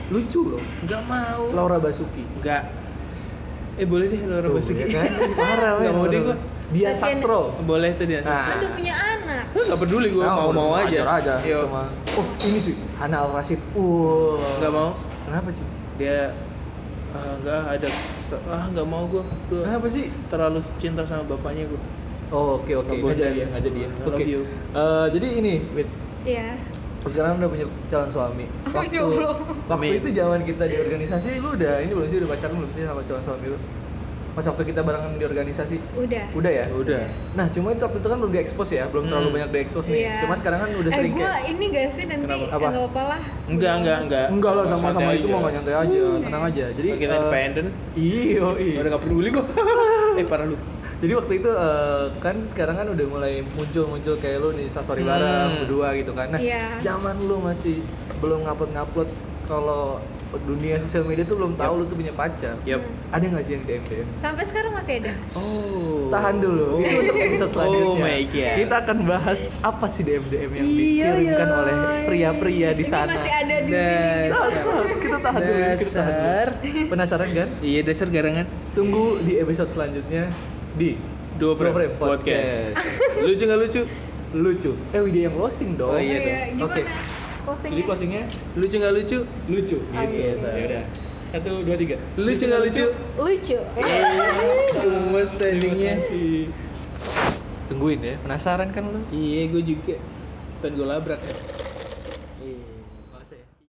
Lucu 0.09 0.41
loh. 0.49 0.63
Nggak 0.83 1.03
mau. 1.05 1.43
Laura 1.53 1.77
Basuki. 1.77 2.25
Nggak. 2.41 2.63
Eh 3.77 3.87
boleh 3.87 4.07
deh 4.09 4.21
Laura 4.25 4.43
Tuh, 4.45 4.55
Basuki. 4.57 4.83
ya 4.83 4.89
kan? 4.91 5.11
Parah 5.39 5.71
Nggak 5.79 5.93
mau 5.93 6.03
Laura 6.03 6.11
deh 6.11 6.21
gua. 6.25 6.37
Dian. 6.69 6.97
Sastro. 6.97 7.41
Boleh 7.63 7.93
tuh 7.93 8.05
dia. 8.05 8.21
Nah. 8.21 8.45
kan 8.47 8.57
udah 8.59 8.73
punya 8.73 8.93
anak 8.93 9.45
Nggak 9.55 9.79
peduli 9.79 10.09
gua 10.11 10.25
Nah, 10.25 10.35
mau 10.39 10.51
mau 10.51 10.69
udah, 10.75 10.85
aja. 10.85 11.01
ajar 11.15 11.37
aja. 11.39 11.65
Oh, 12.13 12.25
ini 12.41 12.59
cuy. 12.59 12.75
Hana 12.97 13.17
Al 13.23 13.31
Rashid. 13.31 13.61
Wow. 13.73 14.41
Nggak 14.59 14.73
mau. 14.73 14.91
Kenapa 15.25 15.49
cuy? 15.51 15.69
Dia 15.99 16.31
ah, 17.13 17.33
nggak 17.43 17.61
ada 17.75 17.89
ah 18.49 18.65
nggak 18.71 18.87
mau 18.87 19.05
gua. 19.11 19.25
gua 19.51 19.67
Kenapa 19.67 19.87
sih? 19.91 20.15
terlalu 20.31 20.63
cinta 20.79 21.03
sama 21.05 21.27
bapaknya 21.27 21.67
gua. 21.67 21.81
Oh, 22.29 22.61
oke 22.61 22.73
oke. 22.77 22.95
Nggak 22.95 23.19
jadi 23.19 23.39
ya, 23.43 23.47
nggak 23.51 23.63
jadi 23.67 23.79
ya. 23.83 23.91
Oke. 24.05 24.23
Eh, 24.23 25.07
jadi 25.17 25.27
ini, 25.43 25.55
Wit. 25.73 25.89
iya 26.29 26.61
Sekarang 27.09 27.41
udah 27.41 27.49
punya 27.49 27.67
calon 27.89 28.11
suami. 28.13 28.45
Waktu, 28.75 29.01
waktu 29.71 29.95
itu 29.97 30.09
zaman 30.13 30.45
kita 30.45 30.69
di 30.69 30.77
organisasi, 30.77 31.41
lu 31.41 31.57
udah 31.57 31.81
ini 31.81 31.95
belum 31.97 32.09
sih 32.11 32.21
udah 32.21 32.29
pacaran 32.37 32.55
belum 32.61 32.73
sih 32.75 32.85
sama 32.85 33.01
calon 33.09 33.23
suami 33.25 33.47
lu? 33.55 33.59
Pas 34.39 34.47
waktu 34.47 34.71
kita 34.71 34.87
barengan 34.87 35.19
di 35.19 35.27
organisasi, 35.27 35.83
udah 35.99 36.31
udah 36.31 36.53
ya? 36.53 36.65
Udah. 36.71 37.03
Nah, 37.35 37.51
cuma 37.51 37.75
itu 37.75 37.83
waktu 37.83 37.99
itu 37.99 38.07
kan 38.07 38.19
belum 38.23 38.31
diekspos 38.31 38.71
ya, 38.71 38.87
belum 38.87 39.11
terlalu 39.11 39.27
Hmm. 39.27 39.35
banyak 39.35 39.51
diekspos 39.51 39.85
nih. 39.85 39.99
Iya. 39.99 40.15
Cuma 40.23 40.35
sekarang 40.39 40.59
kan 40.63 40.71
udah 40.71 40.87
eh 40.87 40.95
sering 40.95 41.11
gue 41.11 41.19
kayak 41.21 41.41
ini 41.51 41.65
gak 41.69 41.87
sih 41.91 42.05
nanti 42.07 42.23
Kenapa? 42.23 42.39
eh, 42.39 42.55
Apa? 42.55 42.67
nggak 42.71 42.87
apa 42.87 43.03
lah 43.03 43.21
Enggak, 43.51 43.73
enggak, 43.75 43.99
enggak. 44.01 44.27
Enggak 44.31 44.53
lah 44.55 44.65
sama 44.65 44.79
sama 44.79 44.89
Santai 44.95 45.17
itu 45.19 45.27
nggak 45.27 45.53
nyantai 45.53 45.75
aja, 45.75 45.99
tenang 46.23 46.43
aja. 46.47 46.65
Jadi 46.71 46.89
kita 46.95 47.11
eh, 47.11 47.19
independen. 47.19 47.67
Iya, 47.99 48.47
iya. 48.57 48.77
Udah 48.79 48.91
nggak 48.95 49.03
peduli 49.03 49.29
gua. 49.35 49.45
eh 50.23 50.25
parah 50.25 50.47
lu. 50.47 50.57
Jadi 50.99 51.13
waktu 51.15 51.33
itu 51.37 51.51
eh, 51.51 52.05
kan 52.19 52.35
sekarang 52.45 52.77
kan 52.77 52.87
udah 52.87 53.07
mulai 53.11 53.35
muncul-muncul 53.43 54.15
kayak 54.19 54.39
lu 54.39 54.55
nih 54.55 54.67
story 54.67 55.03
Hmm. 55.03 55.11
bareng 55.11 55.51
berdua 55.63 55.89
gitu 55.95 56.13
kan. 56.15 56.31
Nah, 56.31 56.39
Iya. 56.39 56.79
zaman 56.79 57.19
lu 57.21 57.43
masih 57.43 57.83
belum 58.19 58.47
ngupload-ngupload 58.47 59.11
kalau 59.49 59.97
dunia 60.45 60.77
sosial 60.79 61.03
media 61.03 61.25
tuh 61.25 61.35
belum 61.35 61.57
tahu 61.57 61.73
Yap. 61.73 61.81
lu 61.81 61.85
tuh 61.87 61.97
punya 61.97 62.13
pacar. 62.13 62.55
Hmm. 62.61 62.85
Ada 63.09 63.25
nggak 63.25 63.43
sih 63.43 63.53
yang 63.55 63.65
DM 63.65 63.83
DM? 63.83 64.07
sampai 64.19 64.45
sekarang 64.45 64.73
masih 64.73 64.95
ada 65.01 65.13
Oh. 65.33 66.13
Tahan 66.13 66.35
dulu. 66.37 66.69
Itu 66.79 66.97
untuk 67.01 67.17
episode 67.19 67.51
selanjutnya. 67.51 67.89
Oh 67.89 67.97
my 67.97 68.21
God. 68.29 68.55
Kita 68.55 68.75
akan 68.79 68.99
bahas 69.03 69.41
apa 69.63 69.87
sih 69.89 70.03
DM 70.03 70.25
DM 70.27 70.51
yang 70.53 70.67
Iya, 70.67 71.09
dikirimkan 71.17 71.25
iya. 71.43 71.57
oleh 71.57 71.75
pria-pria 72.05 72.69
di 72.71 72.77
ini 72.79 72.85
sana. 72.87 73.09
masih 73.11 73.33
ada 73.33 73.57
di 73.59 73.71
sini 73.71 74.29
kita 75.01 75.17
tahan 75.19 75.41
dulu, 75.41 75.65
kita 75.81 75.91
tahan 75.97 76.13
dulu. 76.13 76.87
Penasaran 76.87 77.29
kan? 77.33 77.49
Iya 77.59 77.81
dasar 77.83 78.09
garangan. 78.09 78.47
Tunggu 78.73 79.05
di 79.25 79.33
episode 79.35 79.71
selanjutnya 79.71 80.29
di 80.77 81.01
Dua 81.35 81.55
frame, 81.55 81.73
Frame 81.73 81.95
podcast. 81.97 82.75
lucu 83.17 83.43
nggak 83.43 83.61
lucu? 83.61 83.83
lucu. 84.29 84.71
Eh, 84.93 85.01
video 85.01 85.21
yang 85.25 85.35
closing 85.35 85.73
dong. 85.73 85.95
Oh, 85.95 85.97
iya 85.97 86.19
Iya, 86.53 86.61
dong. 86.61 87.18
Closingnya 87.49 87.73
Jadi 87.73 87.83
closingnya 87.83 88.23
Lucu 88.55 88.75
nggak 88.77 88.95
lucu? 88.95 89.19
lucu. 89.49 89.77
Oh, 89.81 90.03
Gitu. 90.05 90.15
iya. 90.15 90.33
Ya 90.37 90.65
udah. 90.67 90.85
Satu, 91.29 91.51
dua, 91.61 91.77
tiga. 91.77 91.97
Lucu 92.15 92.45
nggak 92.45 92.63
lucu? 92.63 92.85
lucu 93.19 93.57
Gemes 94.75 95.33
endingnya. 95.39 95.95
sih. 96.03 96.49
Tungguin 97.69 98.01
ya. 98.01 98.15
Penasaran 98.19 98.69
kan 98.71 98.85
lu? 98.87 99.01
Iya, 99.09 99.49
gue 99.49 99.63
juga. 99.63 99.97
Pengen 100.61 100.73
gue 100.75 100.87
labrak 100.87 101.21
ya. 101.21 101.35